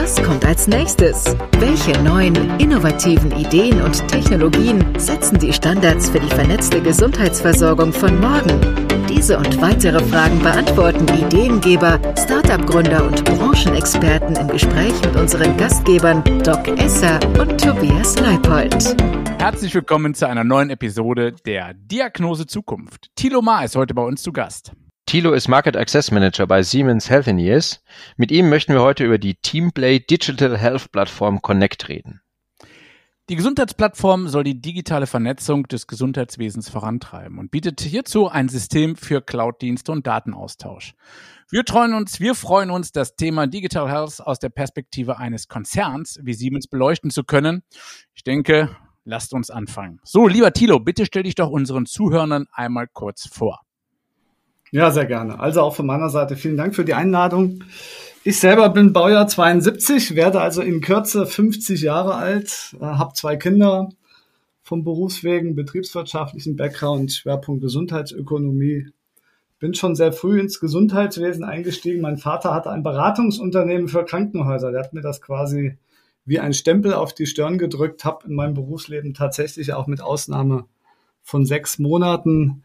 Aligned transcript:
Was 0.00 0.14
kommt 0.22 0.46
als 0.46 0.68
nächstes? 0.68 1.36
Welche 1.58 1.90
neuen, 2.04 2.36
innovativen 2.60 3.32
Ideen 3.32 3.82
und 3.82 4.06
Technologien 4.06 4.96
setzen 4.96 5.40
die 5.40 5.52
Standards 5.52 6.08
für 6.08 6.20
die 6.20 6.28
vernetzte 6.28 6.80
Gesundheitsversorgung 6.80 7.92
von 7.92 8.20
morgen? 8.20 8.60
Diese 9.08 9.36
und 9.36 9.60
weitere 9.60 9.98
Fragen 10.04 10.38
beantworten 10.38 11.04
Ideengeber, 11.08 11.98
Startup-Gründer 12.16 13.06
und 13.06 13.24
Branchenexperten 13.24 14.36
im 14.36 14.46
Gespräch 14.46 14.94
mit 15.04 15.16
unseren 15.16 15.56
Gastgebern 15.56 16.22
Doc 16.44 16.68
Esser 16.78 17.18
und 17.36 17.60
Tobias 17.60 18.16
Leipold. 18.20 18.94
Herzlich 19.40 19.74
willkommen 19.74 20.14
zu 20.14 20.28
einer 20.28 20.44
neuen 20.44 20.70
Episode 20.70 21.32
der 21.44 21.74
Diagnose 21.74 22.46
Zukunft. 22.46 23.10
Thilo 23.16 23.42
Ma 23.42 23.64
ist 23.64 23.74
heute 23.74 23.94
bei 23.94 24.02
uns 24.02 24.22
zu 24.22 24.30
Gast. 24.30 24.70
Thilo 25.08 25.32
ist 25.32 25.48
Market 25.48 25.74
Access 25.74 26.10
Manager 26.10 26.46
bei 26.46 26.62
Siemens 26.62 27.08
Healthineers. 27.08 27.82
Mit 28.18 28.30
ihm 28.30 28.50
möchten 28.50 28.74
wir 28.74 28.82
heute 28.82 29.06
über 29.06 29.16
die 29.16 29.36
Teamplay 29.36 30.00
Digital 30.00 30.58
Health 30.58 30.92
Plattform 30.92 31.40
Connect 31.40 31.88
reden. 31.88 32.20
Die 33.30 33.36
Gesundheitsplattform 33.36 34.28
soll 34.28 34.44
die 34.44 34.60
digitale 34.60 35.06
Vernetzung 35.06 35.66
des 35.66 35.86
Gesundheitswesens 35.86 36.68
vorantreiben 36.68 37.38
und 37.38 37.50
bietet 37.50 37.80
hierzu 37.80 38.28
ein 38.28 38.50
System 38.50 38.96
für 38.96 39.22
Cloud-Dienste 39.22 39.92
und 39.92 40.06
Datenaustausch. 40.06 40.92
Wir 41.48 41.62
freuen 41.66 41.94
uns, 41.94 42.20
wir 42.20 42.34
freuen 42.34 42.70
uns, 42.70 42.92
das 42.92 43.16
Thema 43.16 43.46
Digital 43.46 43.90
Health 43.90 44.20
aus 44.20 44.38
der 44.40 44.50
Perspektive 44.50 45.16
eines 45.16 45.48
Konzerns 45.48 46.18
wie 46.22 46.34
Siemens 46.34 46.66
beleuchten 46.66 47.10
zu 47.10 47.24
können. 47.24 47.62
Ich 48.12 48.24
denke, 48.24 48.76
lasst 49.04 49.32
uns 49.32 49.48
anfangen. 49.48 50.00
So, 50.04 50.28
lieber 50.28 50.52
Thilo, 50.52 50.80
bitte 50.80 51.06
stell 51.06 51.22
dich 51.22 51.34
doch 51.34 51.48
unseren 51.48 51.86
Zuhörern 51.86 52.44
einmal 52.52 52.88
kurz 52.92 53.26
vor. 53.26 53.62
Ja, 54.70 54.90
sehr 54.90 55.06
gerne. 55.06 55.40
Also 55.40 55.62
auch 55.62 55.74
von 55.74 55.86
meiner 55.86 56.10
Seite 56.10 56.36
vielen 56.36 56.56
Dank 56.56 56.74
für 56.74 56.84
die 56.84 56.94
Einladung. 56.94 57.64
Ich 58.24 58.38
selber 58.38 58.68
bin 58.68 58.92
Baujahr 58.92 59.26
72, 59.26 60.14
werde 60.14 60.40
also 60.40 60.60
in 60.60 60.80
Kürze 60.80 61.26
50 61.26 61.80
Jahre 61.80 62.14
alt, 62.14 62.76
äh, 62.80 62.84
habe 62.84 63.14
zwei 63.14 63.36
Kinder 63.36 63.88
vom 64.62 64.84
Berufswegen, 64.84 65.54
betriebswirtschaftlichen 65.54 66.56
Background, 66.56 67.12
Schwerpunkt 67.12 67.62
Gesundheitsökonomie 67.62 68.92
bin 69.58 69.74
schon 69.74 69.96
sehr 69.96 70.12
früh 70.12 70.40
ins 70.40 70.60
Gesundheitswesen 70.60 71.44
eingestiegen. 71.44 72.00
Mein 72.00 72.16
Vater 72.16 72.54
hatte 72.54 72.70
ein 72.70 72.82
Beratungsunternehmen 72.82 73.88
für 73.88 74.04
Krankenhäuser. 74.04 74.70
Der 74.70 74.84
hat 74.84 74.92
mir 74.92 75.00
das 75.00 75.20
quasi 75.20 75.76
wie 76.24 76.38
ein 76.38 76.52
Stempel 76.52 76.92
auf 76.92 77.14
die 77.14 77.26
Stirn 77.26 77.58
gedrückt, 77.58 78.04
habe 78.04 78.28
in 78.28 78.34
meinem 78.34 78.54
Berufsleben 78.54 79.14
tatsächlich 79.14 79.72
auch 79.72 79.86
mit 79.86 80.00
Ausnahme 80.00 80.66
von 81.22 81.46
sechs 81.46 81.78
Monaten 81.78 82.64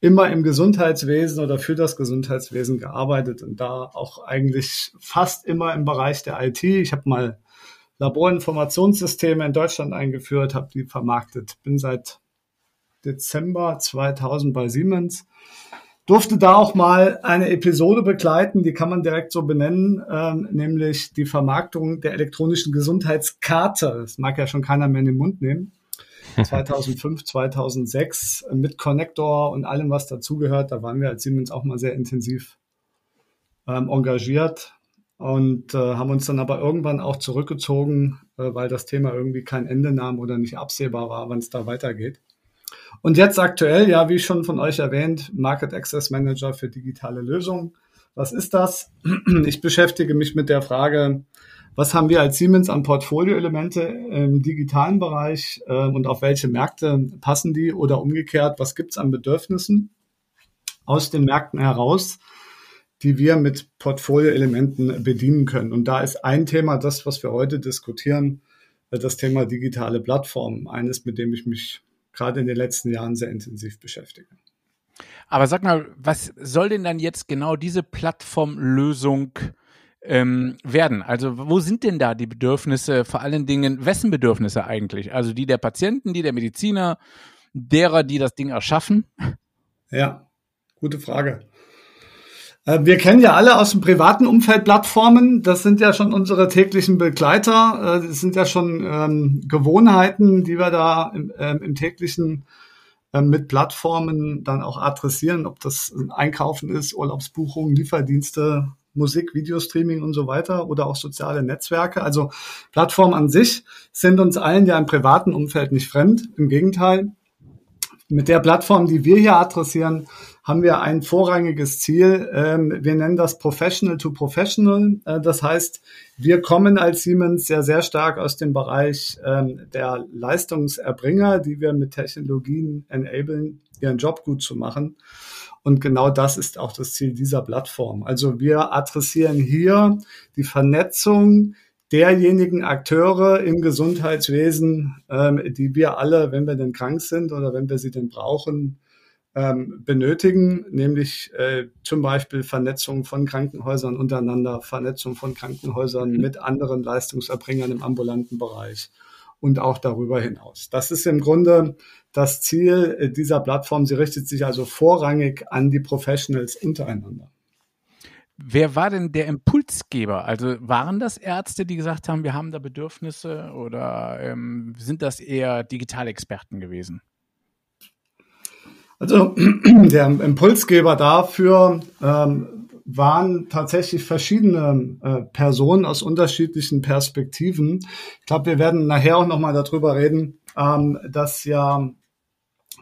immer 0.00 0.30
im 0.30 0.42
Gesundheitswesen 0.42 1.42
oder 1.42 1.58
für 1.58 1.74
das 1.74 1.96
Gesundheitswesen 1.96 2.78
gearbeitet 2.78 3.42
und 3.42 3.60
da 3.60 3.82
auch 3.82 4.24
eigentlich 4.24 4.92
fast 5.00 5.44
immer 5.44 5.74
im 5.74 5.84
Bereich 5.84 6.22
der 6.22 6.40
IT. 6.40 6.62
Ich 6.62 6.92
habe 6.92 7.02
mal 7.06 7.38
Laborinformationssysteme 7.98 9.44
in 9.44 9.52
Deutschland 9.52 9.92
eingeführt, 9.92 10.54
habe 10.54 10.68
die 10.72 10.84
vermarktet, 10.84 11.54
bin 11.62 11.78
seit 11.78 12.20
Dezember 13.04 13.78
2000 13.78 14.54
bei 14.54 14.68
Siemens 14.68 15.26
durfte 16.08 16.38
da 16.38 16.54
auch 16.54 16.74
mal 16.74 17.20
eine 17.22 17.50
Episode 17.50 18.02
begleiten, 18.02 18.62
die 18.62 18.72
kann 18.72 18.88
man 18.88 19.02
direkt 19.02 19.30
so 19.30 19.42
benennen, 19.42 20.02
ähm, 20.10 20.48
nämlich 20.50 21.12
die 21.12 21.26
Vermarktung 21.26 22.00
der 22.00 22.14
elektronischen 22.14 22.72
Gesundheitskarte. 22.72 23.98
Das 24.00 24.16
mag 24.16 24.38
ja 24.38 24.46
schon 24.46 24.62
keiner 24.62 24.88
mehr 24.88 25.00
in 25.00 25.06
den 25.06 25.18
Mund 25.18 25.42
nehmen. 25.42 25.72
2005, 26.44 27.24
2006 27.24 28.46
mit 28.52 28.78
Connector 28.78 29.50
und 29.50 29.64
allem, 29.64 29.90
was 29.90 30.06
dazugehört. 30.06 30.72
Da 30.72 30.82
waren 30.82 31.00
wir 31.00 31.08
als 31.08 31.22
Siemens 31.22 31.50
auch 31.50 31.64
mal 31.64 31.78
sehr 31.78 31.94
intensiv 31.94 32.58
ähm, 33.66 33.88
engagiert 33.88 34.74
und 35.18 35.74
äh, 35.74 35.78
haben 35.78 36.10
uns 36.10 36.26
dann 36.26 36.38
aber 36.38 36.60
irgendwann 36.60 37.00
auch 37.00 37.16
zurückgezogen, 37.16 38.20
äh, 38.36 38.54
weil 38.54 38.68
das 38.68 38.86
Thema 38.86 39.12
irgendwie 39.12 39.42
kein 39.42 39.66
Ende 39.66 39.92
nahm 39.92 40.18
oder 40.18 40.38
nicht 40.38 40.56
absehbar 40.56 41.08
war, 41.10 41.28
wann 41.28 41.38
es 41.38 41.50
da 41.50 41.66
weitergeht. 41.66 42.20
Und 43.02 43.16
jetzt 43.16 43.38
aktuell, 43.38 43.88
ja, 43.88 44.08
wie 44.08 44.18
schon 44.18 44.44
von 44.44 44.58
euch 44.58 44.78
erwähnt, 44.78 45.32
Market 45.34 45.74
Access 45.74 46.10
Manager 46.10 46.54
für 46.54 46.68
digitale 46.68 47.20
Lösungen. 47.20 47.76
Was 48.14 48.32
ist 48.32 48.54
das? 48.54 48.92
Ich 49.46 49.60
beschäftige 49.60 50.14
mich 50.14 50.34
mit 50.34 50.48
der 50.48 50.62
Frage, 50.62 51.24
was 51.78 51.94
haben 51.94 52.08
wir 52.08 52.20
als 52.20 52.38
Siemens 52.38 52.70
an 52.70 52.82
Portfolioelemente 52.82 53.82
im 53.82 54.42
digitalen 54.42 54.98
Bereich 54.98 55.62
äh, 55.68 55.86
und 55.86 56.08
auf 56.08 56.22
welche 56.22 56.48
Märkte 56.48 57.08
passen 57.20 57.54
die 57.54 57.72
oder 57.72 58.02
umgekehrt, 58.02 58.58
was 58.58 58.74
gibt 58.74 58.90
es 58.90 58.98
an 58.98 59.12
Bedürfnissen 59.12 59.90
aus 60.86 61.10
den 61.10 61.24
Märkten 61.24 61.60
heraus, 61.60 62.18
die 63.02 63.16
wir 63.16 63.36
mit 63.36 63.68
Portfolioelementen 63.78 65.04
bedienen 65.04 65.46
können. 65.46 65.72
Und 65.72 65.84
da 65.84 66.00
ist 66.00 66.24
ein 66.24 66.46
Thema, 66.46 66.78
das, 66.78 67.06
was 67.06 67.22
wir 67.22 67.30
heute 67.30 67.60
diskutieren, 67.60 68.40
äh, 68.90 68.98
das 68.98 69.16
Thema 69.16 69.46
digitale 69.46 70.00
Plattformen, 70.00 70.66
eines, 70.66 71.04
mit 71.04 71.16
dem 71.16 71.32
ich 71.32 71.46
mich 71.46 71.80
gerade 72.12 72.40
in 72.40 72.48
den 72.48 72.56
letzten 72.56 72.92
Jahren 72.92 73.14
sehr 73.14 73.30
intensiv 73.30 73.78
beschäftige. 73.78 74.26
Aber 75.28 75.46
sag 75.46 75.62
mal, 75.62 75.94
was 75.96 76.32
soll 76.40 76.70
denn 76.70 76.82
dann 76.82 76.98
jetzt 76.98 77.28
genau 77.28 77.54
diese 77.54 77.84
Plattformlösung 77.84 79.30
ähm, 80.08 80.56
werden? 80.64 81.02
Also 81.02 81.38
wo 81.38 81.60
sind 81.60 81.84
denn 81.84 81.98
da 81.98 82.14
die 82.14 82.26
Bedürfnisse, 82.26 83.04
vor 83.04 83.20
allen 83.20 83.46
Dingen, 83.46 83.84
wessen 83.84 84.10
Bedürfnisse 84.10 84.66
eigentlich? 84.66 85.12
Also 85.14 85.32
die 85.32 85.46
der 85.46 85.58
Patienten, 85.58 86.12
die 86.12 86.22
der 86.22 86.32
Mediziner, 86.32 86.98
derer, 87.52 88.02
die 88.02 88.18
das 88.18 88.34
Ding 88.34 88.48
erschaffen? 88.48 89.04
Ja, 89.90 90.26
gute 90.80 90.98
Frage. 90.98 91.40
Äh, 92.64 92.80
wir 92.82 92.98
kennen 92.98 93.20
ja 93.20 93.34
alle 93.34 93.58
aus 93.58 93.70
dem 93.70 93.80
privaten 93.80 94.26
Umfeld 94.26 94.64
Plattformen. 94.64 95.42
Das 95.42 95.62
sind 95.62 95.80
ja 95.80 95.92
schon 95.92 96.12
unsere 96.12 96.48
täglichen 96.48 96.98
Begleiter. 96.98 98.00
Äh, 98.02 98.06
das 98.08 98.20
sind 98.20 98.36
ja 98.36 98.44
schon 98.44 98.84
ähm, 98.84 99.42
Gewohnheiten, 99.46 100.44
die 100.44 100.58
wir 100.58 100.70
da 100.70 101.10
im, 101.14 101.30
äh, 101.30 101.52
im 101.52 101.74
täglichen 101.74 102.44
äh, 103.12 103.22
mit 103.22 103.48
Plattformen 103.48 104.44
dann 104.44 104.62
auch 104.62 104.78
adressieren, 104.78 105.46
ob 105.46 105.60
das 105.60 105.94
Einkaufen 106.10 106.68
ist, 106.68 106.94
Urlaubsbuchungen, 106.94 107.74
Lieferdienste, 107.74 108.68
Musik, 108.94 109.34
Videostreaming 109.34 110.02
und 110.02 110.14
so 110.14 110.26
weiter 110.26 110.68
oder 110.68 110.86
auch 110.86 110.96
soziale 110.96 111.42
Netzwerke. 111.42 112.02
Also 112.02 112.30
Plattformen 112.72 113.14
an 113.14 113.28
sich 113.28 113.64
sind 113.92 114.20
uns 114.20 114.36
allen 114.36 114.66
ja 114.66 114.78
im 114.78 114.86
privaten 114.86 115.34
Umfeld 115.34 115.72
nicht 115.72 115.88
fremd. 115.88 116.28
Im 116.36 116.48
Gegenteil. 116.48 117.12
Mit 118.10 118.28
der 118.28 118.40
Plattform, 118.40 118.86
die 118.86 119.04
wir 119.04 119.18
hier 119.18 119.36
adressieren, 119.36 120.06
haben 120.42 120.62
wir 120.62 120.80
ein 120.80 121.02
vorrangiges 121.02 121.78
Ziel. 121.78 122.30
Ähm, 122.32 122.78
wir 122.80 122.94
nennen 122.94 123.16
das 123.16 123.38
Professional 123.38 123.98
to 123.98 124.12
Professional. 124.12 124.96
Äh, 125.04 125.20
das 125.20 125.42
heißt, 125.42 125.82
wir 126.16 126.40
kommen 126.40 126.78
als 126.78 127.02
Siemens 127.02 127.48
ja 127.48 127.60
sehr 127.60 127.82
stark 127.82 128.16
aus 128.16 128.38
dem 128.38 128.54
Bereich 128.54 129.18
ähm, 129.22 129.66
der 129.74 130.06
Leistungserbringer, 130.10 131.38
die 131.40 131.60
wir 131.60 131.74
mit 131.74 131.90
Technologien 131.90 132.86
enablen, 132.88 133.60
ihren 133.82 133.98
Job 133.98 134.24
gut 134.24 134.40
zu 134.40 134.56
machen. 134.56 134.96
Und 135.62 135.80
genau 135.80 136.10
das 136.10 136.38
ist 136.38 136.58
auch 136.58 136.72
das 136.72 136.92
Ziel 136.92 137.14
dieser 137.14 137.42
Plattform. 137.42 138.02
Also 138.02 138.40
wir 138.40 138.72
adressieren 138.72 139.36
hier 139.36 139.98
die 140.36 140.44
Vernetzung 140.44 141.54
derjenigen 141.92 142.64
Akteure 142.64 143.40
im 143.40 143.60
Gesundheitswesen, 143.60 145.02
ähm, 145.08 145.42
die 145.54 145.74
wir 145.74 145.98
alle, 145.98 146.32
wenn 146.32 146.46
wir 146.46 146.54
denn 146.54 146.72
krank 146.72 147.00
sind 147.00 147.32
oder 147.32 147.52
wenn 147.52 147.68
wir 147.68 147.78
sie 147.78 147.90
denn 147.90 148.08
brauchen, 148.08 148.78
ähm, 149.34 149.82
benötigen, 149.84 150.66
nämlich 150.70 151.32
äh, 151.34 151.68
zum 151.84 152.02
Beispiel 152.02 152.42
Vernetzung 152.42 153.04
von 153.04 153.26
Krankenhäusern 153.26 153.96
untereinander, 153.96 154.60
Vernetzung 154.62 155.14
von 155.14 155.34
Krankenhäusern 155.34 156.10
mit 156.10 156.40
anderen 156.40 156.82
Leistungserbringern 156.82 157.70
im 157.70 157.82
ambulanten 157.82 158.38
Bereich 158.38 158.90
und 159.40 159.58
auch 159.58 159.78
darüber 159.78 160.20
hinaus. 160.20 160.68
Das 160.70 160.90
ist 160.90 161.06
im 161.06 161.20
Grunde 161.20 161.76
das 162.12 162.40
Ziel 162.40 162.96
äh, 162.98 163.10
dieser 163.10 163.40
Plattform. 163.40 163.86
Sie 163.86 163.94
richtet 163.94 164.28
sich 164.28 164.44
also 164.44 164.64
vorrangig 164.64 165.44
an 165.50 165.70
die 165.70 165.80
Professionals 165.80 166.56
untereinander. 166.56 167.30
Wer 168.36 168.76
war 168.76 168.90
denn 168.90 169.10
der 169.10 169.26
Impulsgeber? 169.26 170.24
Also 170.24 170.56
waren 170.60 171.00
das 171.00 171.16
Ärzte, 171.16 171.66
die 171.66 171.74
gesagt 171.74 172.08
haben, 172.08 172.22
wir 172.22 172.34
haben 172.34 172.52
da 172.52 172.60
Bedürfnisse 172.60 173.50
oder 173.52 174.20
ähm, 174.20 174.74
sind 174.78 175.02
das 175.02 175.18
eher 175.18 175.64
Digitalexperten 175.64 176.60
gewesen? 176.60 177.02
Also 179.00 179.34
der 179.64 180.06
Impulsgeber 180.06 180.94
dafür 180.94 181.80
ähm, 182.00 182.67
waren 182.90 183.48
tatsächlich 183.50 184.02
verschiedene 184.02 184.96
äh, 185.02 185.22
Personen 185.32 185.84
aus 185.84 186.02
unterschiedlichen 186.02 186.80
Perspektiven. 186.80 187.80
Ich 188.20 188.26
glaube, 188.26 188.46
wir 188.46 188.58
werden 188.58 188.86
nachher 188.86 189.18
auch 189.18 189.26
nochmal 189.26 189.52
darüber 189.52 189.94
reden, 189.94 190.40
ähm, 190.56 190.98
dass 191.06 191.44
ja 191.44 191.90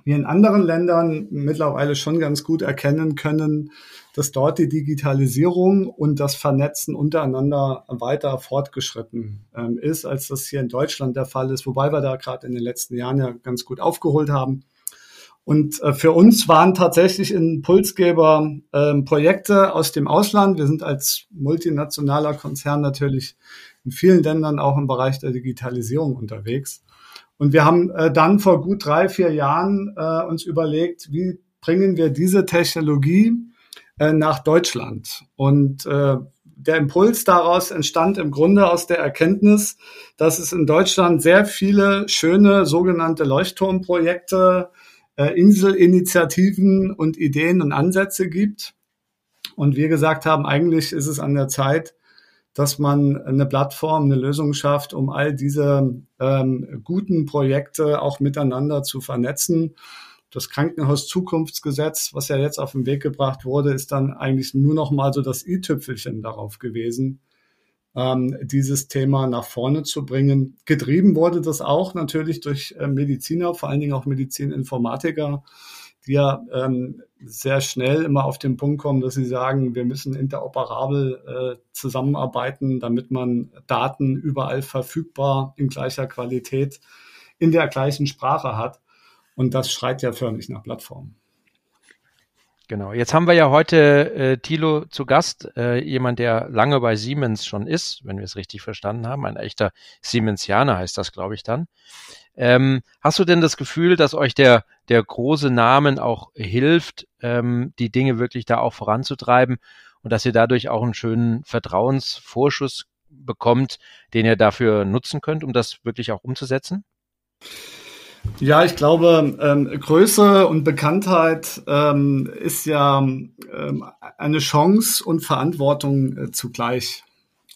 wir 0.05 0.15
in 0.15 0.25
anderen 0.25 0.63
Ländern 0.63 1.27
mittlerweile 1.31 1.97
schon 1.97 2.21
ganz 2.21 2.45
gut 2.45 2.63
erkennen 2.63 3.17
können, 3.17 3.73
dass 4.15 4.31
dort 4.31 4.59
die 4.59 4.69
Digitalisierung 4.69 5.89
und 5.89 6.21
das 6.21 6.37
Vernetzen 6.37 6.95
untereinander 6.95 7.85
weiter 7.89 8.39
fortgeschritten 8.39 9.47
ähm, 9.57 9.79
ist, 9.79 10.05
als 10.05 10.29
das 10.29 10.47
hier 10.47 10.61
in 10.61 10.69
Deutschland 10.69 11.17
der 11.17 11.27
Fall 11.27 11.51
ist, 11.51 11.67
wobei 11.67 11.91
wir 11.91 12.01
da 12.01 12.15
gerade 12.15 12.47
in 12.47 12.53
den 12.53 12.63
letzten 12.63 12.95
Jahren 12.95 13.19
ja 13.19 13.33
ganz 13.43 13.65
gut 13.65 13.81
aufgeholt 13.81 14.31
haben. 14.31 14.63
Und 15.47 15.81
äh, 15.81 15.93
für 15.93 16.11
uns 16.11 16.49
waren 16.49 16.75
tatsächlich 16.75 17.33
Impulsgeber 17.33 18.51
äh, 18.73 19.01
Projekte 19.03 19.75
aus 19.75 19.93
dem 19.93 20.09
Ausland. 20.09 20.59
Wir 20.59 20.67
sind 20.67 20.83
als 20.83 21.27
multinationaler 21.31 22.35
Konzern 22.35 22.81
natürlich 22.81 23.37
in 23.85 23.93
vielen 23.93 24.25
Ländern 24.25 24.59
auch 24.59 24.77
im 24.77 24.89
Bereich 24.89 25.21
der 25.21 25.31
Digitalisierung 25.31 26.17
unterwegs. 26.17 26.83
Und 27.39 27.53
wir 27.53 27.65
haben 27.65 27.91
äh, 27.91 28.13
dann 28.13 28.41
vor 28.41 28.61
gut 28.61 28.85
drei, 28.85 29.09
vier 29.09 29.33
Jahren 29.33 29.95
äh, 29.97 30.25
uns 30.25 30.43
überlegt, 30.43 31.13
wie 31.13 31.39
bringen 31.61 31.97
wir 31.97 32.11
diese 32.11 32.45
Technologie 32.45 33.33
äh, 34.01 34.13
nach 34.13 34.41
Deutschland. 34.41 35.23
Und 35.37 35.87
äh, 35.87 36.17
der 36.43 36.77
Impuls 36.77 37.23
daraus 37.23 37.71
entstand 37.71 38.19
im 38.19 38.33
Grunde 38.33 38.69
aus 38.69 38.89
der 38.89 38.99
Erkenntnis, 38.99 39.77
dass 40.17 40.41
es 40.41 40.53
in 40.53 40.67
Deutschland 40.67 41.23
sehr 41.23 41.45
viele 41.45 42.09
schöne 42.09 42.67
sogenannte 42.67 43.23
Leuchtturmprojekte, 43.23 44.71
äh, 44.73 44.86
Inselinitiativen 45.25 46.93
und 46.93 47.17
Ideen 47.17 47.63
und 47.63 47.73
Ansätze 47.73 48.29
gibt. 48.29 48.75
Und 49.55 49.77
wir 49.77 49.89
gesagt 49.89 50.27
haben, 50.27 50.45
eigentlich 50.45 50.93
ist 50.93 51.07
es 51.07 51.19
an 51.19 51.35
der 51.35 51.49
Zeit, 51.49 51.95
dass 52.57 52.79
man 52.79 53.21
eine 53.23 53.45
Plattform, 53.45 54.05
eine 54.05 54.15
Lösung 54.15 54.55
schafft, 54.55 54.95
um 54.95 55.11
all 55.11 55.35
diese 55.35 56.03
ähm, 56.19 56.81
guten 56.85 57.27
Projekte 57.27 58.01
auch 58.01 58.19
miteinander 58.19 58.83
zu 58.83 59.03
vernetzen. 59.03 59.77
Das 60.31 60.49
Krankenhaus-Zukunftsgesetz, 60.49 62.15
was 62.15 62.29
ja 62.29 62.37
jetzt 62.39 62.59
auf 62.59 62.73
den 62.73 62.87
Weg 62.87 63.03
gebracht 63.03 63.45
wurde, 63.45 63.73
ist 63.73 63.93
dann 63.93 64.13
eigentlich 64.13 64.55
nur 64.55 64.75
noch 64.75 64.91
mal 64.91 65.13
so 65.13 65.21
das 65.21 65.47
i-Tüpfelchen 65.47 66.23
darauf 66.23 66.59
gewesen, 66.59 67.21
ähm, 67.97 68.37
dieses 68.43 68.89
Thema 68.89 69.27
nach 69.27 69.45
vorne 69.45 69.83
zu 69.83 70.05
bringen. 70.05 70.59
Getrieben 70.67 71.17
wurde 71.17 71.41
das 71.41 71.63
auch 71.63 71.95
natürlich 71.95 72.41
durch 72.41 72.77
äh, 72.79 72.87
Mediziner, 72.87 73.55
vor 73.55 73.71
allen 73.71 73.81
Dingen 73.81 73.95
auch 73.95 74.05
Medizininformatiker, 74.05 75.43
die 76.07 76.13
ja 76.13 76.45
ähm, 76.53 77.03
sehr 77.25 77.63
schnell 77.63 78.03
immer 78.03 78.27
auf 78.27 78.39
den 78.39 78.59
Punkt 78.59 78.81
kommen, 78.81 79.01
dass 79.01 79.15
sie 79.15 79.25
sagen, 79.25 79.75
wir 79.75 79.87
müssen 79.87 80.15
interoperabel 80.15 81.57
äh, 81.59 81.63
zusammenarbeiten, 81.73 82.81
damit 82.81 83.11
man 83.11 83.51
Daten 83.67 84.15
überall 84.15 84.61
verfügbar 84.61 85.55
in 85.57 85.69
gleicher 85.69 86.07
Qualität 86.07 86.81
in 87.39 87.51
der 87.51 87.67
gleichen 87.67 88.07
Sprache 88.07 88.57
hat. 88.57 88.81
Und 89.35 89.55
das 89.55 89.71
schreit 89.71 90.03
ja 90.03 90.13
förmlich 90.13 90.49
nach 90.49 90.63
Plattform. 90.63 91.15
Genau. 92.69 92.93
Jetzt 92.93 93.15
haben 93.15 93.29
wir 93.29 93.35
ja 93.35 93.49
heute 93.51 94.13
äh, 94.15 94.39
Thilo 94.39 94.87
zu 94.87 95.07
Gast, 95.07 95.49
äh, 95.57 95.79
jemand, 95.79 96.19
der 96.19 96.49
lange 96.51 96.81
bei 96.81 96.97
Siemens 96.97 97.47
schon 97.47 97.69
ist, 97.69 98.05
wenn 98.05 98.17
wir 98.17 98.25
es 98.25 98.35
richtig 98.35 98.61
verstanden 98.61 99.07
haben. 99.07 99.25
Ein 99.25 99.37
echter 99.37 99.71
Siemensianer 100.03 100.77
heißt 100.77 100.99
das, 100.99 101.13
glaube 101.13 101.37
ich, 101.37 101.45
dann. 101.45 101.69
Ähm, 102.35 102.83
hast 103.01 103.21
du 103.21 103.25
denn 103.25 103.41
das 103.41 103.57
Gefühl, 103.57 103.95
dass 103.95 104.15
euch 104.15 104.35
der, 104.35 104.65
der 104.89 105.01
große 105.03 105.49
Namen 105.49 106.01
auch 106.01 106.33
hilft, 106.35 107.07
ähm, 107.21 107.73
die 107.79 107.91
Dinge 107.91 108.19
wirklich 108.19 108.47
da 108.47 108.59
auch 108.59 108.75
voranzutreiben 108.75 109.59
und 110.03 110.13
dass 110.13 110.27
ihr 110.27 110.33
dadurch 110.33 110.69
auch 110.69 110.83
einen 110.83 110.95
schönen 110.95 111.45
Vertrauensvorschuss 111.45 112.87
bekommt, 113.09 113.79
den 114.13 114.27
ihr 114.27 114.37
dafür 114.37 114.85
nutzen 114.85 115.21
könnt, 115.21 115.45
um 115.45 115.53
das 115.53 115.85
wirklich 115.85 116.11
auch 116.11 116.25
umzusetzen? 116.25 116.85
Ja, 118.39 118.65
ich 118.65 118.77
glaube, 118.77 119.37
ähm, 119.41 119.65
Größe 119.81 120.47
und 120.47 120.65
Bekanntheit 120.65 121.63
ähm, 121.67 122.31
ist 122.39 122.67
ja 122.67 122.99
ähm, 122.99 123.85
eine 124.19 124.39
Chance 124.39 125.03
und 125.05 125.21
Verantwortung 125.21 126.17
äh, 126.17 126.31
zugleich. 126.31 127.05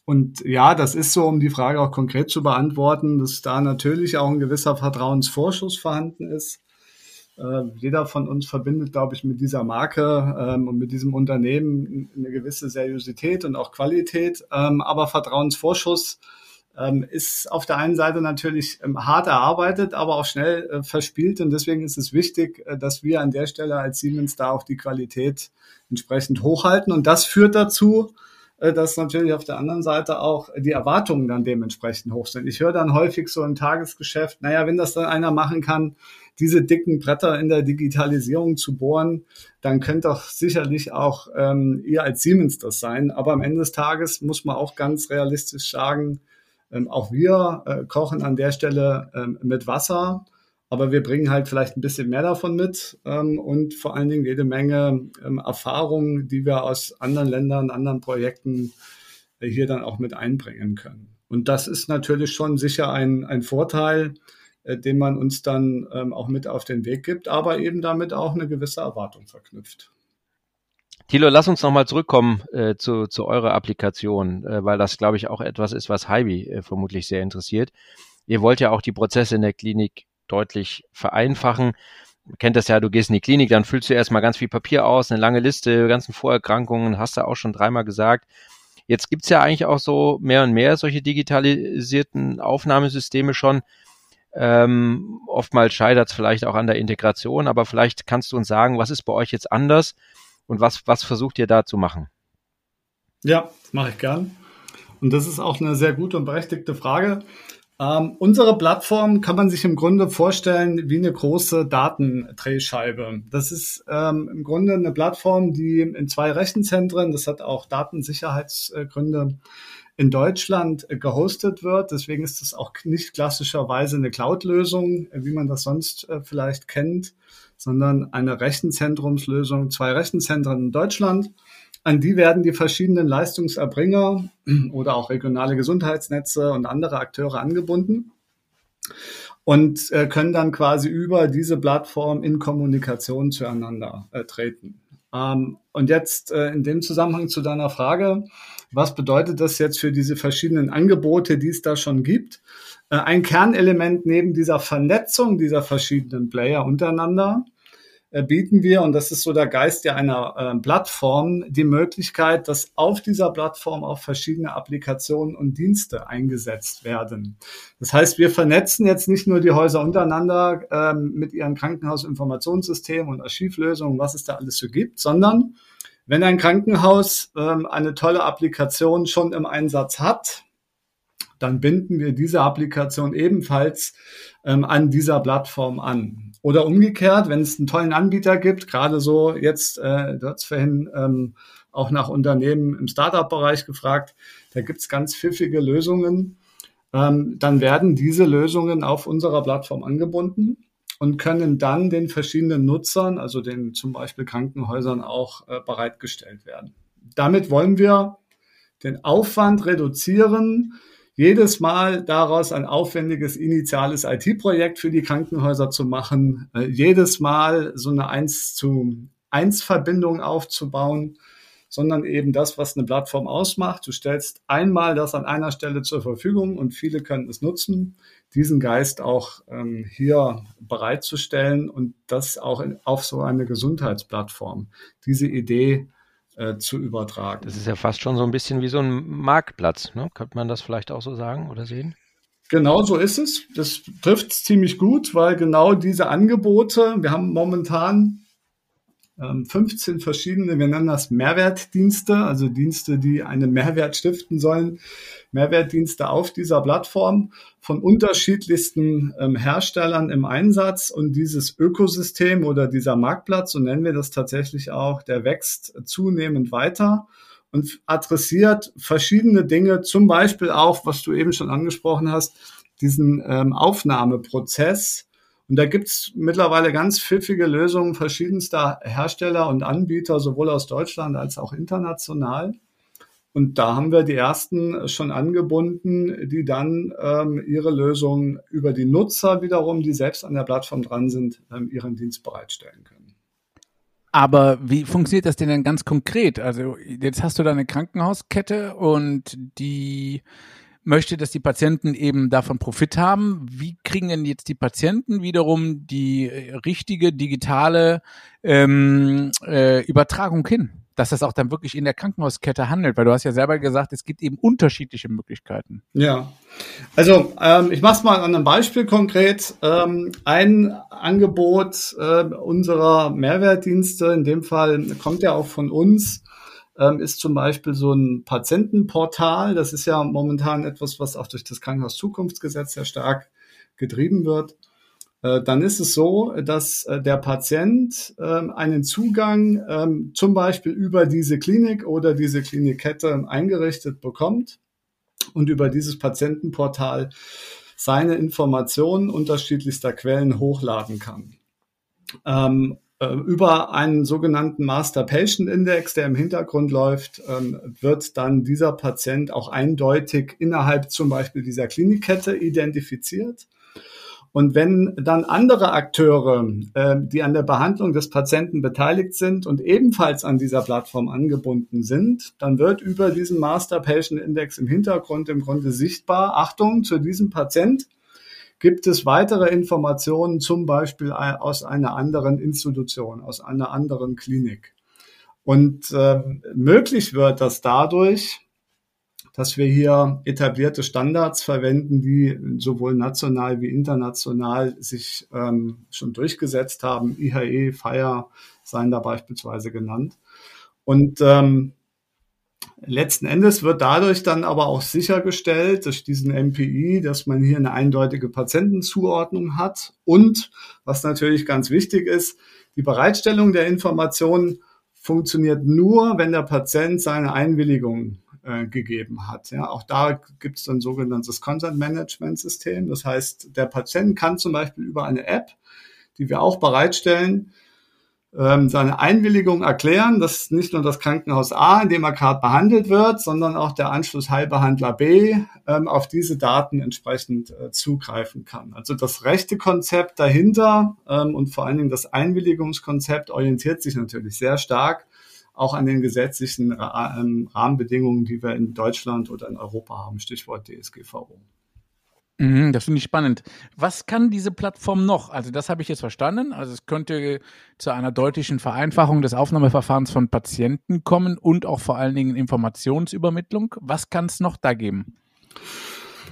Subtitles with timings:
[0.04, 4.16] Und ja, das ist so, um die Frage auch konkret zu beantworten, dass da natürlich
[4.16, 6.60] auch ein gewisser Vertrauensvorschuss vorhanden ist.
[7.36, 12.10] Äh, jeder von uns verbindet, glaube ich, mit dieser Marke ähm, und mit diesem Unternehmen
[12.16, 14.42] eine gewisse Seriosität und auch Qualität.
[14.52, 16.18] Ähm, aber Vertrauensvorschuss
[17.10, 21.40] ist auf der einen Seite natürlich ähm, hart erarbeitet, aber auch schnell äh, verspielt.
[21.40, 24.62] Und deswegen ist es wichtig, äh, dass wir an der Stelle als Siemens da auch
[24.62, 25.50] die Qualität
[25.90, 26.92] entsprechend hochhalten.
[26.92, 28.14] Und das führt dazu,
[28.58, 32.46] äh, dass natürlich auf der anderen Seite auch die Erwartungen dann dementsprechend hoch sind.
[32.46, 35.96] Ich höre dann häufig so im Tagesgeschäft, naja, wenn das dann einer machen kann,
[36.38, 39.24] diese dicken Bretter in der Digitalisierung zu bohren,
[39.60, 43.10] dann könnt doch sicherlich auch ähm, ihr als Siemens das sein.
[43.10, 46.20] Aber am Ende des Tages muss man auch ganz realistisch sagen, ähm,
[46.88, 50.24] auch wir äh, kochen an der Stelle ähm, mit Wasser
[50.70, 54.24] aber wir bringen halt vielleicht ein bisschen mehr davon mit ähm, und vor allen Dingen
[54.24, 58.72] jede Menge ähm, Erfahrungen, die wir aus anderen Ländern, anderen Projekten
[59.40, 61.16] äh, hier dann auch mit einbringen können.
[61.28, 64.14] Und das ist natürlich schon sicher ein, ein Vorteil,
[64.62, 68.12] äh, den man uns dann ähm, auch mit auf den Weg gibt, aber eben damit
[68.12, 69.90] auch eine gewisse Erwartung verknüpft.
[71.10, 75.28] Thilo, lass uns nochmal zurückkommen äh, zu, zu eurer Applikation, äh, weil das, glaube ich,
[75.28, 77.72] auch etwas ist, was Hybe äh, vermutlich sehr interessiert.
[78.28, 81.72] Ihr wollt ja auch die Prozesse in der Klinik deutlich vereinfachen.
[82.38, 84.86] Kennt das ja, du gehst in die Klinik, dann füllst du erstmal ganz viel Papier
[84.86, 88.30] aus, eine lange Liste, ganzen Vorerkrankungen, hast du auch schon dreimal gesagt.
[88.86, 93.62] Jetzt gibt's ja eigentlich auch so mehr und mehr solche digitalisierten Aufnahmesysteme schon.
[94.32, 98.78] Ähm, oftmals scheitert es vielleicht auch an der Integration, aber vielleicht kannst du uns sagen,
[98.78, 99.96] was ist bei euch jetzt anders
[100.50, 102.08] und was, was versucht ihr da zu machen?
[103.22, 104.36] Ja, das mache ich gern.
[105.00, 107.20] Und das ist auch eine sehr gute und berechtigte Frage.
[107.78, 113.22] Ähm, unsere Plattform kann man sich im Grunde vorstellen wie eine große Datendrehscheibe.
[113.30, 119.38] Das ist ähm, im Grunde eine Plattform, die in zwei Rechenzentren, das hat auch Datensicherheitsgründe,
[119.96, 121.92] in Deutschland gehostet wird.
[121.92, 127.14] Deswegen ist das auch nicht klassischerweise eine Cloud-Lösung, wie man das sonst äh, vielleicht kennt,
[127.60, 131.30] sondern eine Rechenzentrumslösung, zwei Rechenzentren in Deutschland
[131.82, 134.28] an die werden die verschiedenen Leistungserbringer
[134.72, 138.12] oder auch regionale Gesundheitsnetze und andere Akteure angebunden
[139.44, 144.80] und äh, können dann quasi über diese Plattform in Kommunikation zueinander äh, treten.
[145.14, 148.24] Ähm, und jetzt äh, in dem Zusammenhang zu deiner Frage,
[148.72, 152.42] was bedeutet das jetzt für diese verschiedenen Angebote, die es da schon gibt?
[152.92, 157.59] ein Kernelement neben dieser Vernetzung dieser verschiedenen Player untereinander äh,
[158.10, 162.72] bieten wir, und das ist so der Geist ja einer äh, Plattform, die Möglichkeit, dass
[162.74, 167.36] auf dieser Plattform auch verschiedene Applikationen und Dienste eingesetzt werden.
[167.78, 173.20] Das heißt, wir vernetzen jetzt nicht nur die Häuser untereinander ähm, mit ihren Krankenhausinformationssystemen und
[173.20, 175.54] Archivlösungen, was es da alles so gibt, sondern
[176.06, 180.42] wenn ein Krankenhaus ähm, eine tolle Applikation schon im Einsatz hat,
[181.40, 183.94] dann binden wir diese Applikation ebenfalls
[184.44, 186.32] ähm, an dieser Plattform an.
[186.42, 190.88] Oder umgekehrt, wenn es einen tollen Anbieter gibt, gerade so jetzt, äh, du hast vorhin
[190.94, 191.34] ähm,
[191.72, 194.14] auch nach Unternehmen im Startup-Bereich gefragt,
[194.52, 196.38] da gibt's ganz pfiffige Lösungen,
[196.92, 200.66] ähm, dann werden diese Lösungen auf unserer Plattform angebunden
[200.98, 206.74] und können dann den verschiedenen Nutzern, also den zum Beispiel Krankenhäusern auch äh, bereitgestellt werden.
[207.14, 208.18] Damit wollen wir
[208.82, 210.74] den Aufwand reduzieren,
[211.20, 217.72] jedes Mal daraus ein aufwendiges initiales IT-Projekt für die Krankenhäuser zu machen, äh, jedes Mal
[217.74, 218.96] so eine 1 zu
[219.28, 221.18] 1 Verbindung aufzubauen
[221.72, 223.86] sondern eben das, was eine Plattform ausmacht.
[223.86, 227.96] Du stellst einmal das an einer Stelle zur Verfügung und viele können es nutzen,
[228.34, 234.66] diesen Geist auch ähm, hier bereitzustellen und das auch in, auf so eine Gesundheitsplattform,
[235.06, 235.86] diese Idee
[236.40, 237.42] äh, zu übertragen.
[237.44, 240.08] Das ist ja fast schon so ein bisschen wie so ein Marktplatz, ne?
[240.14, 241.94] Könnte man das vielleicht auch so sagen oder sehen?
[242.48, 243.46] Genau so ist es.
[243.54, 248.20] Das trifft es ziemlich gut, weil genau diese Angebote, wir haben momentan
[249.20, 254.80] 15 ähm, verschiedene, wir nennen das Mehrwertdienste, also Dienste, die einen Mehrwert stiften sollen.
[255.32, 260.90] Mehrwertdienste auf dieser Plattform von unterschiedlichsten ähm, Herstellern im Einsatz.
[260.90, 266.50] Und dieses Ökosystem oder dieser Marktplatz, so nennen wir das tatsächlich auch, der wächst zunehmend
[266.50, 267.06] weiter
[267.52, 272.36] und adressiert verschiedene Dinge, zum Beispiel auch, was du eben schon angesprochen hast,
[272.80, 275.09] diesen ähm, Aufnahmeprozess,
[275.50, 281.38] und da gibt's mittlerweile ganz pfiffige Lösungen verschiedenster Hersteller und Anbieter, sowohl aus Deutschland als
[281.38, 282.54] auch international.
[283.32, 288.84] Und da haben wir die ersten schon angebunden, die dann ähm, ihre Lösungen über die
[288.84, 293.16] Nutzer wiederum, die selbst an der Plattform dran sind, ähm, ihren Dienst bereitstellen können.
[294.12, 296.38] Aber wie funktioniert das denn dann ganz konkret?
[296.38, 300.22] Also jetzt hast du da eine Krankenhauskette und die
[300.84, 303.46] möchte, dass die Patienten eben davon Profit haben.
[303.50, 308.02] Wie kriegen denn jetzt die Patienten wiederum die äh, richtige digitale
[308.42, 310.70] ähm, äh, Übertragung hin?
[310.96, 313.92] Dass das auch dann wirklich in der Krankenhauskette handelt, weil du hast ja selber gesagt,
[313.92, 315.82] es gibt eben unterschiedliche Möglichkeiten.
[315.94, 316.32] Ja,
[316.96, 319.54] also ähm, ich mache es mal an einem Beispiel konkret.
[319.62, 326.22] Ähm, ein Angebot äh, unserer Mehrwertdienste, in dem Fall kommt ja auch von uns,
[326.80, 329.54] ähm, ist zum Beispiel so ein Patientenportal.
[329.54, 333.30] Das ist ja momentan etwas, was auch durch das Krankenhauszukunftsgesetz sehr stark
[333.76, 334.56] getrieben wird.
[335.22, 340.72] Äh, dann ist es so, dass äh, der Patient ähm, einen Zugang ähm, zum Beispiel
[340.72, 344.58] über diese Klinik oder diese Klinikkette eingerichtet bekommt
[345.34, 347.10] und über dieses Patientenportal
[347.76, 351.34] seine Informationen unterschiedlichster Quellen hochladen kann.
[352.24, 358.44] Ähm, äh, über einen sogenannten Master Patient Index, der im Hintergrund läuft, ähm, wird dann
[358.44, 363.46] dieser Patient auch eindeutig innerhalb zum Beispiel dieser Klinikkette identifiziert.
[364.32, 369.60] Und wenn dann andere Akteure, äh, die an der Behandlung des Patienten beteiligt sind und
[369.60, 375.28] ebenfalls an dieser Plattform angebunden sind, dann wird über diesen Master Patient Index im Hintergrund
[375.30, 377.86] im Grunde sichtbar, Achtung, zu diesem Patient
[378.60, 384.74] Gibt es weitere Informationen, zum Beispiel aus einer anderen Institution, aus einer anderen Klinik?
[385.44, 386.22] Und äh,
[386.54, 388.46] möglich wird das dadurch,
[389.32, 396.82] dass wir hier etablierte Standards verwenden, die sowohl national wie international sich ähm, schon durchgesetzt
[396.82, 397.16] haben.
[397.18, 398.26] IHE, FIRE
[398.62, 400.18] seien da beispielsweise genannt.
[400.84, 401.72] Und ähm,
[402.84, 407.72] Letzten Endes wird dadurch dann aber auch sichergestellt, durch diesen MPI, dass man hier eine
[407.72, 410.50] eindeutige Patientenzuordnung hat und,
[410.84, 412.38] was natürlich ganz wichtig ist,
[412.76, 414.62] die Bereitstellung der Informationen
[414.94, 419.50] funktioniert nur, wenn der Patient seine Einwilligung äh, gegeben hat.
[419.50, 422.88] Ja, auch da gibt es ein sogenanntes Content Management System.
[422.88, 425.50] Das heißt, der Patient kann zum Beispiel über eine App,
[426.18, 427.52] die wir auch bereitstellen,
[428.36, 432.88] ähm, seine Einwilligung erklären, dass nicht nur das Krankenhaus A, in dem er gerade behandelt
[432.88, 435.34] wird, sondern auch der Anschluss Heilbehandler B
[435.66, 438.72] ähm, auf diese Daten entsprechend äh, zugreifen kann.
[438.72, 444.38] Also das rechte Konzept dahinter ähm, und vor allen Dingen das Einwilligungskonzept orientiert sich natürlich
[444.38, 445.06] sehr stark
[445.52, 450.68] auch an den gesetzlichen ähm, Rahmenbedingungen, die wir in Deutschland oder in Europa haben, Stichwort
[450.68, 451.38] DSGVO.
[452.40, 453.42] Mhm, das finde ich spannend.
[453.76, 455.28] Was kann diese Plattform noch?
[455.28, 456.54] Also das habe ich jetzt verstanden.
[456.54, 457.40] Also es könnte
[457.76, 463.74] zu einer deutlichen Vereinfachung des Aufnahmeverfahrens von Patienten kommen und auch vor allen Dingen Informationsübermittlung.
[463.82, 465.16] Was kann es noch da geben?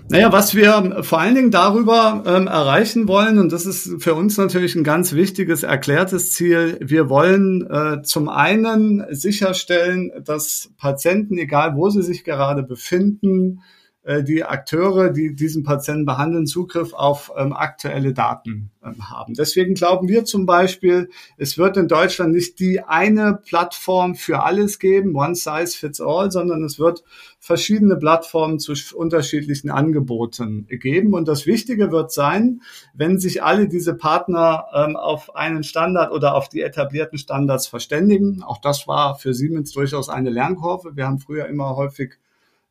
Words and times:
Naja, 0.08 0.32
was 0.32 0.54
wir 0.54 1.02
vor 1.02 1.20
allen 1.20 1.34
Dingen 1.34 1.50
darüber 1.50 2.22
ähm, 2.24 2.46
erreichen 2.46 3.06
wollen, 3.06 3.38
und 3.38 3.52
das 3.52 3.66
ist 3.66 4.02
für 4.02 4.14
uns 4.14 4.38
natürlich 4.38 4.74
ein 4.76 4.84
ganz 4.84 5.12
wichtiges, 5.12 5.62
erklärtes 5.62 6.32
Ziel, 6.32 6.78
wir 6.80 7.10
wollen 7.10 7.68
äh, 7.70 8.00
zum 8.00 8.30
einen 8.30 9.04
sicherstellen, 9.10 10.10
dass 10.24 10.70
Patienten, 10.78 11.36
egal 11.36 11.76
wo 11.76 11.90
sie 11.90 12.02
sich 12.02 12.24
gerade 12.24 12.62
befinden, 12.62 13.60
äh, 14.08 14.24
die 14.24 14.42
Akteure, 14.42 15.10
die 15.10 15.34
diesen 15.34 15.64
Patienten 15.64 16.06
behandeln, 16.06 16.46
Zugriff 16.46 16.94
auf 16.94 17.30
ähm, 17.36 17.52
aktuelle 17.52 18.14
Daten 18.14 18.70
ähm, 18.82 19.10
haben. 19.10 19.34
Deswegen 19.34 19.74
glauben 19.74 20.08
wir 20.08 20.24
zum 20.24 20.46
Beispiel, 20.46 21.10
es 21.36 21.58
wird 21.58 21.76
in 21.76 21.88
Deutschland 21.88 22.32
nicht 22.32 22.58
die 22.58 22.80
eine 22.80 23.38
Plattform 23.44 24.14
für 24.14 24.42
alles 24.42 24.78
geben, 24.78 25.14
one 25.14 25.34
size 25.34 25.76
fits 25.76 26.00
all, 26.00 26.30
sondern 26.30 26.64
es 26.64 26.78
wird 26.78 27.04
verschiedene 27.38 27.96
Plattformen 27.96 28.58
zu 28.58 28.72
unterschiedlichen 28.96 29.68
Angeboten 29.70 30.66
geben. 30.70 31.12
Und 31.12 31.28
das 31.28 31.44
Wichtige 31.44 31.92
wird 31.92 32.10
sein, 32.10 32.62
wenn 32.94 33.18
sich 33.18 33.42
alle 33.42 33.68
diese 33.68 33.94
Partner 33.94 34.68
ähm, 34.74 34.96
auf 34.96 35.36
einen 35.36 35.64
Standard 35.64 36.12
oder 36.12 36.34
auf 36.34 36.48
die 36.48 36.62
etablierten 36.62 37.18
Standards 37.18 37.66
verständigen. 37.66 38.42
Auch 38.42 38.58
das 38.58 38.88
war 38.88 39.16
für 39.16 39.34
Siemens 39.34 39.72
durchaus 39.72 40.08
eine 40.08 40.30
Lernkurve. 40.30 40.96
Wir 40.96 41.06
haben 41.06 41.18
früher 41.18 41.44
immer 41.44 41.76
häufig 41.76 42.14